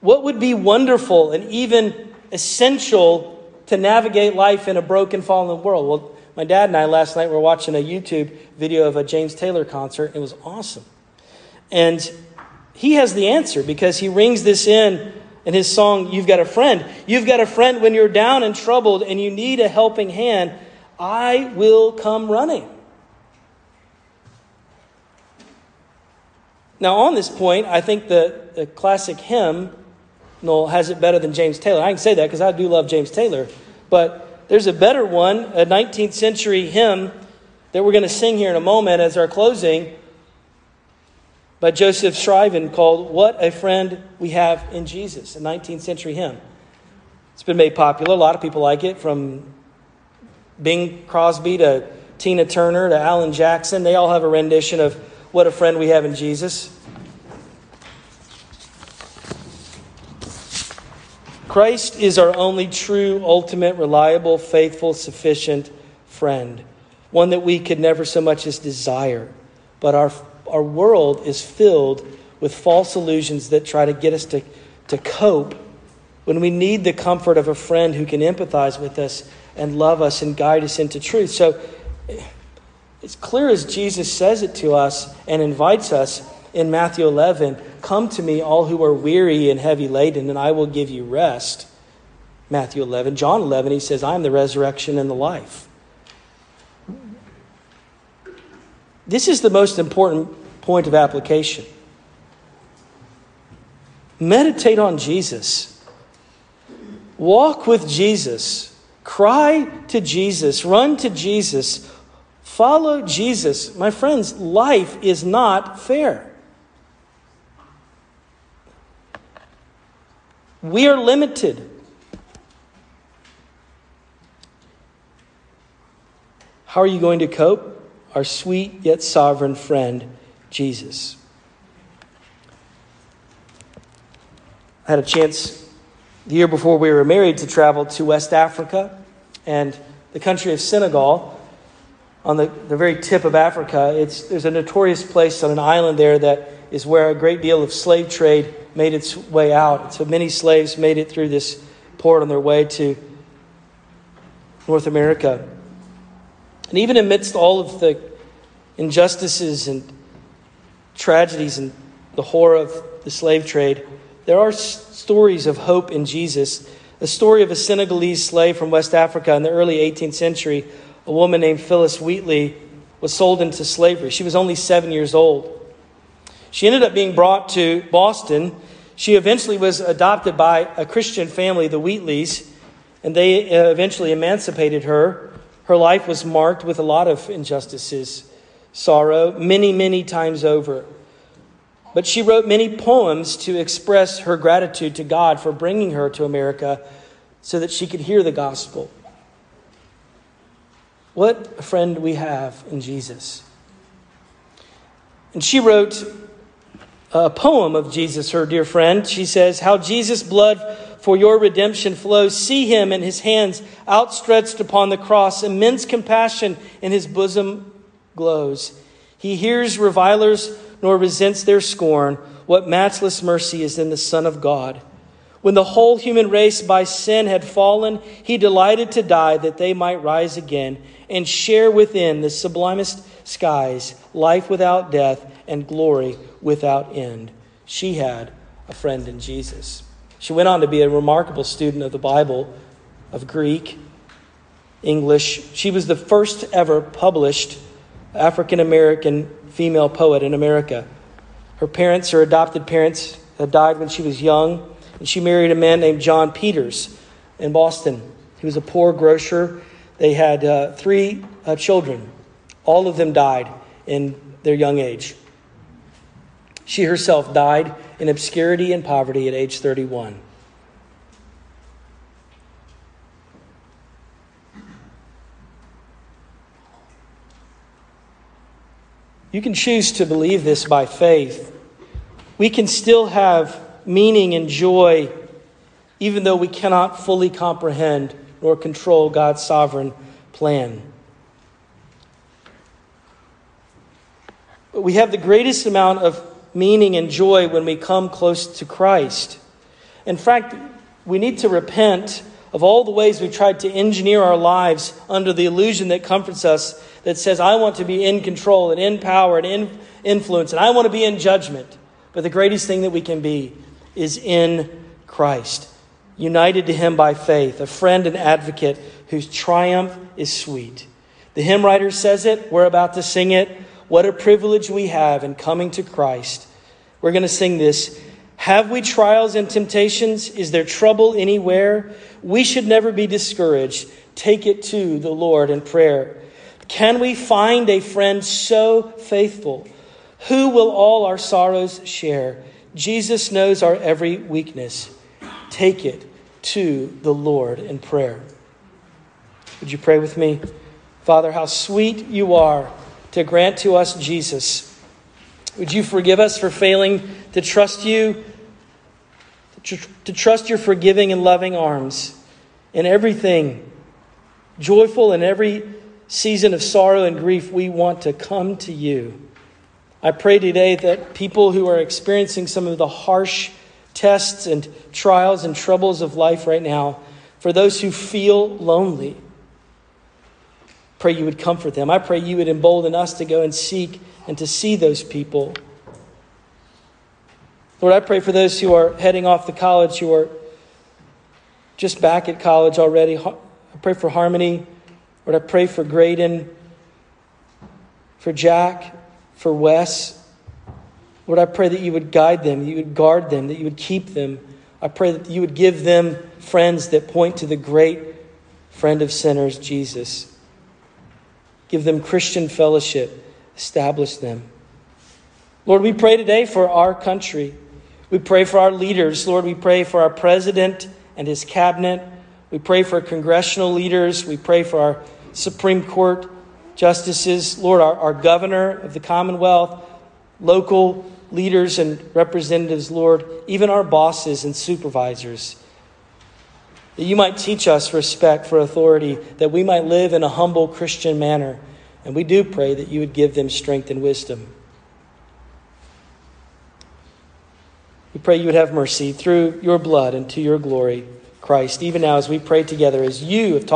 What 0.00 0.24
would 0.24 0.40
be 0.40 0.54
wonderful 0.54 1.30
and 1.30 1.48
even 1.50 2.12
essential 2.32 3.52
to 3.66 3.76
navigate 3.76 4.34
life 4.34 4.66
in 4.66 4.76
a 4.76 4.82
broken, 4.82 5.22
fallen 5.22 5.62
world? 5.62 5.86
Well, 5.86 6.16
my 6.34 6.44
dad 6.44 6.70
and 6.70 6.76
I 6.76 6.86
last 6.86 7.14
night 7.14 7.30
were 7.30 7.38
watching 7.38 7.74
a 7.76 7.84
YouTube 7.84 8.34
video 8.56 8.88
of 8.88 8.96
a 8.96 9.04
James 9.04 9.34
Taylor 9.34 9.64
concert. 9.64 10.12
It 10.14 10.18
was 10.18 10.34
awesome. 10.42 10.84
And 11.70 12.10
he 12.74 12.94
has 12.94 13.14
the 13.14 13.28
answer 13.28 13.62
because 13.62 13.98
he 13.98 14.08
rings 14.08 14.44
this 14.44 14.66
in 14.66 15.12
in 15.44 15.54
his 15.54 15.72
song, 15.72 16.12
You've 16.12 16.26
Got 16.26 16.40
a 16.40 16.44
Friend. 16.44 16.84
You've 17.06 17.26
got 17.26 17.40
a 17.40 17.46
friend 17.46 17.82
when 17.82 17.94
you're 17.94 18.08
down 18.08 18.42
and 18.42 18.54
troubled 18.54 19.02
and 19.02 19.20
you 19.20 19.30
need 19.30 19.60
a 19.60 19.68
helping 19.68 20.10
hand. 20.10 20.52
I 20.98 21.52
will 21.56 21.92
come 21.92 22.30
running. 22.30 22.68
Now, 26.78 26.94
on 26.94 27.14
this 27.14 27.28
point, 27.28 27.66
I 27.66 27.80
think 27.80 28.08
the, 28.08 28.50
the 28.54 28.66
classic 28.66 29.18
hymn 29.18 29.72
Noel 30.42 30.66
has 30.66 30.90
it 30.90 31.00
better 31.00 31.18
than 31.18 31.32
James 31.32 31.58
Taylor. 31.58 31.82
I 31.82 31.90
can 31.90 31.98
say 31.98 32.14
that 32.14 32.26
because 32.26 32.40
I 32.40 32.52
do 32.52 32.68
love 32.68 32.88
James 32.88 33.10
Taylor. 33.10 33.46
But 33.88 34.48
there's 34.48 34.66
a 34.66 34.72
better 34.72 35.04
one, 35.04 35.38
a 35.54 35.64
19th 35.64 36.12
century 36.12 36.66
hymn 36.66 37.12
that 37.70 37.84
we're 37.84 37.92
going 37.92 38.02
to 38.02 38.08
sing 38.08 38.36
here 38.36 38.50
in 38.50 38.56
a 38.56 38.60
moment 38.60 39.00
as 39.00 39.16
our 39.16 39.28
closing 39.28 39.96
by 41.62 41.70
Joseph 41.70 42.16
Scriven 42.16 42.70
called 42.70 43.12
What 43.12 43.36
a 43.40 43.52
Friend 43.52 44.02
We 44.18 44.30
Have 44.30 44.66
in 44.72 44.84
Jesus, 44.84 45.36
a 45.36 45.40
19th 45.40 45.80
century 45.80 46.12
hymn. 46.12 46.40
It's 47.34 47.44
been 47.44 47.56
made 47.56 47.76
popular. 47.76 48.14
A 48.14 48.16
lot 48.16 48.34
of 48.34 48.42
people 48.42 48.60
like 48.60 48.82
it, 48.82 48.98
from 48.98 49.44
Bing 50.60 51.06
Crosby 51.06 51.58
to 51.58 51.88
Tina 52.18 52.46
Turner 52.46 52.88
to 52.88 52.98
Alan 52.98 53.32
Jackson. 53.32 53.84
They 53.84 53.94
all 53.94 54.10
have 54.10 54.24
a 54.24 54.28
rendition 54.28 54.80
of 54.80 54.94
What 55.30 55.46
a 55.46 55.52
Friend 55.52 55.78
We 55.78 55.86
Have 55.90 56.04
in 56.04 56.16
Jesus. 56.16 56.76
Christ 61.46 61.94
is 61.94 62.18
our 62.18 62.36
only 62.36 62.66
true, 62.66 63.22
ultimate, 63.24 63.76
reliable, 63.76 64.36
faithful, 64.36 64.94
sufficient 64.94 65.70
friend, 66.06 66.64
one 67.12 67.30
that 67.30 67.44
we 67.44 67.60
could 67.60 67.78
never 67.78 68.04
so 68.04 68.20
much 68.20 68.48
as 68.48 68.58
desire, 68.58 69.32
but 69.78 69.94
our 69.94 70.10
our 70.48 70.62
world 70.62 71.26
is 71.26 71.40
filled 71.40 72.06
with 72.40 72.54
false 72.54 72.96
illusions 72.96 73.50
that 73.50 73.64
try 73.64 73.84
to 73.84 73.92
get 73.92 74.12
us 74.12 74.24
to, 74.26 74.42
to 74.88 74.98
cope 74.98 75.54
when 76.24 76.40
we 76.40 76.50
need 76.50 76.84
the 76.84 76.92
comfort 76.92 77.38
of 77.38 77.48
a 77.48 77.54
friend 77.54 77.94
who 77.94 78.06
can 78.06 78.20
empathize 78.20 78.80
with 78.80 78.98
us 78.98 79.28
and 79.56 79.78
love 79.78 80.00
us 80.00 80.22
and 80.22 80.36
guide 80.36 80.64
us 80.64 80.78
into 80.78 81.00
truth. 81.00 81.30
So 81.30 81.60
it's 83.02 83.16
clear 83.16 83.48
as 83.48 83.64
Jesus 83.64 84.12
says 84.12 84.42
it 84.42 84.54
to 84.56 84.74
us 84.74 85.14
and 85.26 85.42
invites 85.42 85.92
us 85.92 86.22
in 86.52 86.70
Matthew 86.70 87.06
11 87.06 87.56
Come 87.82 88.08
to 88.10 88.22
me, 88.22 88.40
all 88.40 88.66
who 88.66 88.82
are 88.84 88.94
weary 88.94 89.50
and 89.50 89.58
heavy 89.58 89.88
laden, 89.88 90.30
and 90.30 90.38
I 90.38 90.52
will 90.52 90.68
give 90.68 90.88
you 90.88 91.02
rest. 91.02 91.66
Matthew 92.48 92.82
11. 92.82 93.16
John 93.16 93.40
11, 93.40 93.72
he 93.72 93.80
says, 93.80 94.04
I 94.04 94.14
am 94.14 94.22
the 94.22 94.30
resurrection 94.30 94.98
and 94.98 95.10
the 95.10 95.14
life. 95.14 95.66
This 99.06 99.28
is 99.28 99.40
the 99.40 99.50
most 99.50 99.78
important 99.78 100.28
point 100.60 100.86
of 100.86 100.94
application. 100.94 101.64
Meditate 104.20 104.78
on 104.78 104.98
Jesus. 104.98 105.84
Walk 107.18 107.66
with 107.66 107.88
Jesus. 107.88 108.78
Cry 109.02 109.64
to 109.88 110.00
Jesus. 110.00 110.64
Run 110.64 110.96
to 110.98 111.10
Jesus. 111.10 111.90
Follow 112.42 113.02
Jesus. 113.02 113.74
My 113.74 113.90
friends, 113.90 114.34
life 114.34 114.96
is 115.02 115.24
not 115.24 115.80
fair. 115.80 116.30
We 120.62 120.86
are 120.86 120.96
limited. 120.96 121.68
How 126.66 126.80
are 126.82 126.86
you 126.86 127.00
going 127.00 127.18
to 127.18 127.26
cope? 127.26 127.81
Our 128.14 128.24
sweet 128.24 128.80
yet 128.82 129.02
sovereign 129.02 129.54
friend 129.54 130.16
Jesus. 130.50 131.16
I 134.86 134.92
had 134.92 134.98
a 134.98 135.02
chance 135.02 135.68
the 136.26 136.34
year 136.34 136.48
before 136.48 136.78
we 136.78 136.90
were 136.90 137.04
married 137.04 137.38
to 137.38 137.46
travel 137.46 137.86
to 137.86 138.04
West 138.04 138.32
Africa 138.32 139.02
and 139.46 139.76
the 140.12 140.20
country 140.20 140.52
of 140.52 140.60
Senegal 140.60 141.40
on 142.24 142.36
the, 142.36 142.46
the 142.68 142.76
very 142.76 143.00
tip 143.00 143.24
of 143.24 143.34
Africa. 143.34 143.94
It's, 143.96 144.28
there's 144.28 144.44
a 144.44 144.50
notorious 144.50 145.02
place 145.04 145.42
on 145.42 145.50
an 145.50 145.58
island 145.58 145.98
there 145.98 146.18
that 146.18 146.50
is 146.70 146.86
where 146.86 147.10
a 147.10 147.14
great 147.14 147.42
deal 147.42 147.62
of 147.62 147.72
slave 147.72 148.08
trade 148.08 148.54
made 148.74 148.94
its 148.94 149.16
way 149.16 149.52
out. 149.52 149.94
So 149.94 150.04
many 150.04 150.28
slaves 150.28 150.78
made 150.78 150.98
it 150.98 151.10
through 151.10 151.28
this 151.28 151.62
port 151.98 152.22
on 152.22 152.28
their 152.28 152.40
way 152.40 152.64
to 152.64 152.96
North 154.68 154.86
America. 154.86 155.48
And 156.72 156.78
even 156.78 156.96
amidst 156.96 157.34
all 157.34 157.60
of 157.60 157.80
the 157.80 158.00
injustices 158.78 159.68
and 159.68 159.92
tragedies 160.94 161.58
and 161.58 161.70
the 162.14 162.22
horror 162.22 162.56
of 162.56 162.72
the 163.04 163.10
slave 163.10 163.44
trade, 163.44 163.86
there 164.24 164.38
are 164.38 164.52
stories 164.52 165.46
of 165.46 165.58
hope 165.58 165.90
in 165.90 166.06
Jesus. 166.06 166.66
A 167.02 167.06
story 167.06 167.42
of 167.42 167.50
a 167.50 167.56
Senegalese 167.56 168.24
slave 168.24 168.56
from 168.56 168.70
West 168.70 168.94
Africa 168.94 169.34
in 169.34 169.42
the 169.42 169.50
early 169.50 169.76
18th 169.80 170.14
century, 170.14 170.64
a 171.06 171.12
woman 171.12 171.42
named 171.42 171.60
Phillis 171.60 172.00
Wheatley, 172.00 172.56
was 173.02 173.12
sold 173.12 173.42
into 173.42 173.66
slavery. 173.66 174.08
She 174.08 174.24
was 174.24 174.34
only 174.34 174.54
seven 174.54 174.92
years 174.92 175.14
old. 175.14 175.70
She 176.50 176.66
ended 176.66 176.82
up 176.82 176.94
being 176.94 177.14
brought 177.14 177.50
to 177.50 177.82
Boston. 177.90 178.56
She 178.96 179.16
eventually 179.16 179.58
was 179.58 179.80
adopted 179.82 180.38
by 180.38 180.60
a 180.78 180.86
Christian 180.86 181.28
family, 181.28 181.68
the 181.68 181.78
Wheatleys, 181.78 182.48
and 183.04 183.14
they 183.14 183.50
uh, 183.54 183.68
eventually 183.68 184.10
emancipated 184.10 184.84
her. 184.84 185.31
Her 185.64 185.76
life 185.76 186.08
was 186.08 186.24
marked 186.24 186.64
with 186.64 186.78
a 186.78 186.82
lot 186.82 187.08
of 187.08 187.30
injustices, 187.30 188.30
sorrow, 188.72 189.38
many, 189.38 189.72
many 189.72 190.02
times 190.04 190.44
over. 190.44 190.84
But 191.94 192.06
she 192.06 192.22
wrote 192.22 192.46
many 192.46 192.76
poems 192.76 193.36
to 193.38 193.58
express 193.58 194.20
her 194.20 194.36
gratitude 194.36 194.96
to 194.96 195.04
God 195.04 195.40
for 195.40 195.52
bringing 195.52 195.92
her 195.92 196.08
to 196.10 196.24
America 196.24 196.80
so 197.42 197.60
that 197.60 197.70
she 197.70 197.86
could 197.86 198.00
hear 198.00 198.22
the 198.22 198.32
gospel. 198.32 198.90
What 201.14 201.54
a 201.58 201.62
friend 201.62 201.98
we 201.98 202.14
have 202.14 202.64
in 202.70 202.80
Jesus. 202.80 203.42
And 205.34 205.44
she 205.44 205.60
wrote 205.60 206.02
a 207.12 207.28
poem 207.28 207.76
of 207.76 207.92
Jesus, 207.92 208.30
her 208.30 208.46
dear 208.46 208.64
friend. 208.64 209.06
She 209.06 209.26
says, 209.26 209.60
How 209.60 209.76
Jesus' 209.76 210.22
blood 210.22 210.58
for 211.02 211.16
your 211.16 211.38
redemption 211.38 211.96
flows. 211.96 212.38
See 212.38 212.66
him 212.68 212.92
in 212.92 213.02
his 213.02 213.20
hands 213.20 213.60
outstretched 213.88 214.60
upon 214.60 214.88
the 214.88 214.96
cross. 214.96 215.42
Immense 215.42 215.84
compassion 215.84 216.56
in 216.80 216.92
his 216.92 217.08
bosom 217.08 217.74
glows. 218.14 218.80
He 219.18 219.34
hears 219.34 219.78
revilers 219.78 220.56
nor 220.80 220.96
resents 220.96 221.42
their 221.42 221.60
scorn. 221.60 222.14
What 222.46 222.68
matchless 222.68 223.20
mercy 223.20 223.64
is 223.64 223.78
in 223.78 223.90
the 223.90 223.96
Son 223.96 224.26
of 224.26 224.40
God. 224.40 224.80
When 225.40 225.54
the 225.54 225.64
whole 225.64 225.96
human 225.98 226.30
race 226.30 226.62
by 226.62 226.84
sin 226.84 227.26
had 227.26 227.44
fallen, 227.44 228.00
he 228.22 228.38
delighted 228.38 228.92
to 228.92 229.02
die 229.02 229.38
that 229.38 229.58
they 229.58 229.74
might 229.74 230.02
rise 230.02 230.36
again 230.36 230.80
and 231.10 231.26
share 231.26 231.68
within 231.68 232.20
the 232.20 232.30
sublimest 232.30 233.04
skies 233.26 233.96
life 234.14 234.48
without 234.48 234.92
death 234.92 235.26
and 235.48 235.66
glory 235.66 236.16
without 236.40 236.94
end. 236.94 237.32
She 237.64 237.94
had 237.94 238.32
a 238.68 238.74
friend 238.74 239.08
in 239.08 239.18
Jesus. 239.18 239.82
She 240.22 240.32
went 240.32 240.46
on 240.46 240.60
to 240.60 240.68
be 240.68 240.82
a 240.82 240.88
remarkable 240.88 241.42
student 241.42 241.82
of 241.82 241.90
the 241.90 241.98
Bible, 241.98 242.54
of 243.10 243.26
Greek, 243.26 243.76
English. 244.80 245.52
She 245.54 245.72
was 245.72 245.88
the 245.88 245.96
first 245.96 246.44
ever 246.52 246.80
published 246.80 247.58
African 248.14 248.60
American 248.60 249.28
female 249.48 249.88
poet 249.88 250.22
in 250.22 250.32
America. 250.32 250.86
Her 251.56 251.66
parents, 251.66 252.10
her 252.10 252.22
adopted 252.22 252.68
parents, 252.68 253.18
had 253.36 253.50
died 253.50 253.80
when 253.80 253.88
she 253.88 254.02
was 254.02 254.22
young, 254.22 254.72
and 255.00 255.08
she 255.08 255.18
married 255.18 255.50
a 255.50 255.56
man 255.56 255.80
named 255.80 256.00
John 256.00 256.30
Peters 256.30 256.96
in 257.40 257.50
Boston. 257.50 258.00
He 258.38 258.46
was 258.46 258.56
a 258.56 258.60
poor 258.60 258.92
grocer. 258.92 259.60
They 259.98 260.14
had 260.14 260.44
uh, 260.44 260.70
three 260.74 261.24
uh, 261.44 261.56
children. 261.56 262.12
All 262.62 262.86
of 262.86 262.96
them 262.96 263.12
died 263.12 263.48
in 263.88 264.14
their 264.44 264.54
young 264.54 264.78
age. 264.78 265.16
She 266.64 266.84
herself 266.84 267.34
died 267.34 267.74
in 267.98 268.08
obscurity 268.08 268.72
and 268.72 268.84
poverty 268.84 269.28
at 269.28 269.34
age 269.34 269.58
31. 269.58 270.18
You 279.32 279.40
can 279.40 279.54
choose 279.54 279.92
to 279.92 280.04
believe 280.04 280.44
this 280.44 280.66
by 280.66 280.84
faith. 280.84 281.56
We 282.36 282.50
can 282.50 282.66
still 282.66 283.06
have 283.06 283.58
meaning 283.86 284.34
and 284.34 284.48
joy 284.48 285.10
even 286.02 286.24
though 286.24 286.34
we 286.34 286.48
cannot 286.48 286.98
fully 286.98 287.30
comprehend 287.30 288.12
nor 288.42 288.56
control 288.56 289.08
God's 289.08 289.40
sovereign 289.40 289.92
plan. 290.32 290.82
But 294.72 294.80
we 294.80 294.94
have 294.94 295.12
the 295.12 295.16
greatest 295.16 295.64
amount 295.64 296.00
of 296.00 296.31
meaning 296.54 296.96
and 296.96 297.10
joy 297.10 297.48
when 297.48 297.64
we 297.64 297.76
come 297.76 298.08
close 298.08 298.58
to 298.58 298.64
Christ. 298.64 299.38
In 300.06 300.16
fact, 300.16 300.54
we 301.04 301.18
need 301.18 301.38
to 301.38 301.48
repent 301.48 302.22
of 302.52 302.62
all 302.62 302.84
the 302.84 302.90
ways 302.90 303.20
we've 303.20 303.34
tried 303.34 303.60
to 303.60 303.70
engineer 303.70 304.22
our 304.22 304.36
lives 304.36 304.98
under 305.08 305.32
the 305.32 305.46
illusion 305.46 305.88
that 305.88 306.02
comforts 306.02 306.44
us 306.44 306.82
that 307.04 307.16
says, 307.16 307.40
I 307.40 307.56
want 307.56 307.76
to 307.76 307.84
be 307.84 308.04
in 308.04 308.20
control 308.20 308.70
and 308.70 308.80
in 308.80 308.98
power 308.98 309.38
and 309.38 309.46
in 309.46 309.78
influence, 310.04 310.52
and 310.52 310.60
I 310.60 310.70
want 310.70 310.86
to 310.86 310.92
be 310.92 311.04
in 311.04 311.18
judgment. 311.18 311.78
But 312.12 312.22
the 312.22 312.30
greatest 312.30 312.66
thing 312.66 312.82
that 312.82 312.90
we 312.90 313.00
can 313.00 313.20
be 313.20 313.56
is 313.94 314.18
in 314.18 314.84
Christ, 315.06 315.68
united 316.16 316.66
to 316.66 316.72
Him 316.72 316.94
by 316.94 317.14
faith, 317.14 317.60
a 317.60 317.66
friend 317.66 318.06
and 318.06 318.16
advocate 318.16 318.78
whose 319.08 319.26
triumph 319.26 319.96
is 320.16 320.32
sweet. 320.32 320.86
The 321.34 321.42
hymn 321.42 321.64
writer 321.64 321.90
says 321.90 322.26
it, 322.26 322.52
we're 322.52 322.66
about 322.66 322.94
to 322.94 323.02
sing 323.02 323.30
it. 323.30 323.48
What 323.88 324.06
a 324.06 324.12
privilege 324.12 324.70
we 324.70 324.88
have 324.88 325.24
in 325.24 325.34
coming 325.34 325.70
to 325.72 325.82
Christ. 325.82 326.46
We're 327.00 327.12
going 327.12 327.22
to 327.22 327.28
sing 327.28 327.58
this. 327.58 328.00
Have 328.36 328.70
we 328.70 328.80
trials 328.80 329.34
and 329.34 329.48
temptations? 329.48 330.28
Is 330.30 330.50
there 330.50 330.64
trouble 330.64 331.14
anywhere? 331.16 331.92
We 332.22 332.44
should 332.44 332.66
never 332.66 332.90
be 332.90 333.06
discouraged. 333.06 333.88
Take 334.14 334.46
it 334.46 334.62
to 334.64 334.98
the 334.98 335.10
Lord 335.10 335.50
in 335.50 335.60
prayer. 335.60 336.16
Can 336.68 337.00
we 337.00 337.14
find 337.14 337.68
a 337.68 337.80
friend 337.80 338.24
so 338.24 338.82
faithful? 338.82 339.68
Who 340.28 340.50
will 340.50 340.70
all 340.70 341.04
our 341.06 341.18
sorrows 341.18 341.80
share? 341.84 342.42
Jesus 342.74 343.30
knows 343.30 343.62
our 343.62 343.76
every 343.76 344.16
weakness. 344.16 344.92
Take 345.50 345.84
it 345.84 346.06
to 346.42 346.98
the 347.02 347.12
Lord 347.12 347.58
in 347.58 347.78
prayer. 347.78 348.20
Would 349.60 349.70
you 349.70 349.78
pray 349.78 349.98
with 349.98 350.16
me? 350.16 350.40
Father, 351.02 351.30
how 351.30 351.46
sweet 351.46 352.06
you 352.06 352.34
are 352.34 352.70
to 353.12 353.24
grant 353.24 353.58
to 353.58 353.76
us 353.76 353.94
Jesus. 353.94 354.68
Would 355.58 355.72
you 355.72 355.82
forgive 355.82 356.20
us 356.20 356.38
for 356.38 356.50
failing 356.50 357.08
to 357.32 357.40
trust 357.40 357.84
you, 357.84 358.24
to 359.62 360.12
trust 360.12 360.48
your 360.48 360.58
forgiving 360.58 361.12
and 361.12 361.22
loving 361.22 361.54
arms 361.54 362.18
in 362.72 362.86
everything, 362.86 363.70
joyful 364.58 365.12
in 365.12 365.22
every 365.22 365.62
season 366.08 366.52
of 366.52 366.62
sorrow 366.62 367.04
and 367.04 367.18
grief, 367.18 367.52
we 367.52 367.68
want 367.68 368.02
to 368.02 368.12
come 368.12 368.56
to 368.58 368.72
you. 368.72 369.18
I 370.02 370.10
pray 370.10 370.38
today 370.38 370.76
that 370.76 371.14
people 371.14 371.52
who 371.52 371.68
are 371.68 371.78
experiencing 371.78 372.46
some 372.46 372.66
of 372.66 372.76
the 372.76 372.88
harsh 372.88 373.50
tests 373.94 374.46
and 374.46 374.68
trials 374.92 375.44
and 375.44 375.54
troubles 375.54 376.00
of 376.00 376.14
life 376.14 376.46
right 376.46 376.62
now, 376.62 377.00
for 377.38 377.52
those 377.52 377.80
who 377.80 377.90
feel 377.90 378.56
lonely, 378.56 379.16
pray 381.02 381.10
you 381.10 381.24
would 381.24 381.36
comfort 381.36 381.74
them. 381.74 381.90
I 381.90 381.98
pray 381.98 382.18
you 382.18 382.36
would 382.36 382.46
embolden 382.46 382.94
us 382.94 383.14
to 383.14 383.24
go 383.24 383.42
and 383.42 383.52
seek 383.52 384.00
and 384.28 384.38
to 384.38 384.46
see 384.46 384.76
those 384.76 385.02
people. 385.02 385.52
Lord, 387.80 387.92
I 387.92 387.98
pray 387.98 388.20
for 388.20 388.30
those 388.30 388.60
who 388.60 388.72
are 388.74 388.92
heading 388.92 389.26
off 389.26 389.46
to 389.46 389.52
college, 389.52 389.98
who 389.98 390.14
are 390.14 390.28
just 391.76 392.00
back 392.00 392.28
at 392.28 392.38
college 392.38 392.78
already. 392.78 393.18
I 393.18 393.34
pray 393.82 393.94
for 393.94 394.10
Harmony. 394.10 394.64
Lord, 395.26 395.42
I 395.42 395.44
pray 395.44 395.66
for 395.66 395.82
Graydon, 395.82 396.48
for 398.20 398.32
Jack, 398.32 398.96
for 399.34 399.52
Wes. 399.52 400.24
Lord, 401.26 401.40
I 401.40 401.46
pray 401.46 401.66
that 401.66 401.80
you 401.80 401.90
would 401.94 402.12
guide 402.12 402.44
them, 402.44 402.64
you 402.64 402.76
would 402.76 402.94
guard 402.94 403.28
them, 403.28 403.48
that 403.48 403.58
you 403.58 403.64
would 403.64 403.76
keep 403.76 404.14
them. 404.14 404.38
I 404.80 404.86
pray 404.86 405.10
that 405.10 405.28
you 405.28 405.40
would 405.40 405.56
give 405.56 405.82
them 405.82 406.16
friends 406.38 406.90
that 406.90 407.08
point 407.08 407.38
to 407.38 407.48
the 407.48 407.56
great 407.56 407.98
friend 408.70 409.02
of 409.02 409.10
sinners, 409.10 409.58
Jesus. 409.58 410.31
Give 411.72 411.84
them 411.84 412.02
Christian 412.02 412.50
fellowship, 412.50 413.34
establish 413.56 414.18
them. 414.18 414.42
Lord, 415.64 415.80
we 415.80 415.94
pray 415.94 416.18
today 416.18 416.44
for 416.44 416.68
our 416.68 416.94
country. 416.94 417.54
We 418.10 418.18
pray 418.18 418.44
for 418.44 418.58
our 418.58 418.70
leaders. 418.70 419.26
Lord, 419.26 419.46
we 419.46 419.54
pray 419.54 419.84
for 419.84 420.02
our 420.02 420.10
president 420.10 420.86
and 421.16 421.26
his 421.26 421.46
cabinet. 421.46 422.06
We 422.50 422.58
pray 422.58 422.82
for 422.82 423.00
congressional 423.00 423.72
leaders. 423.72 424.26
We 424.26 424.36
pray 424.36 424.64
for 424.64 424.80
our 424.80 425.02
Supreme 425.32 425.82
Court 425.82 426.30
justices. 426.76 427.56
Lord, 427.56 427.80
our, 427.80 427.96
our 427.96 428.12
governor 428.12 428.72
of 428.72 428.92
the 428.92 429.00
Commonwealth, 429.00 429.82
local 430.40 431.10
leaders 431.30 431.78
and 431.78 431.98
representatives, 432.14 432.90
Lord, 432.90 433.24
even 433.46 433.70
our 433.70 433.82
bosses 433.82 434.44
and 434.44 434.54
supervisors. 434.54 435.56
That 436.96 437.04
you 437.04 437.16
might 437.16 437.36
teach 437.38 437.66
us 437.66 437.94
respect 437.94 438.46
for 438.46 438.58
authority, 438.58 439.14
that 439.38 439.50
we 439.50 439.62
might 439.64 439.84
live 439.84 440.12
in 440.12 440.22
a 440.22 440.28
humble 440.28 440.68
Christian 440.68 441.18
manner. 441.18 441.58
And 442.04 442.14
we 442.14 442.24
do 442.24 442.44
pray 442.44 442.74
that 442.74 442.88
you 442.88 443.00
would 443.00 443.12
give 443.12 443.34
them 443.34 443.48
strength 443.48 443.90
and 443.90 444.02
wisdom. 444.02 444.46
We 448.12 448.20
pray 448.20 448.36
you 448.36 448.46
would 448.46 448.54
have 448.54 448.74
mercy 448.74 449.12
through 449.12 449.60
your 449.62 449.78
blood 449.78 450.14
and 450.14 450.28
to 450.30 450.40
your 450.40 450.58
glory, 450.58 451.06
Christ, 451.40 451.82
even 451.82 452.02
now 452.02 452.16
as 452.16 452.28
we 452.28 452.38
pray 452.38 452.62
together, 452.62 453.02
as 453.02 453.22
you 453.22 453.54
have 453.54 453.64
taught. 453.64 453.70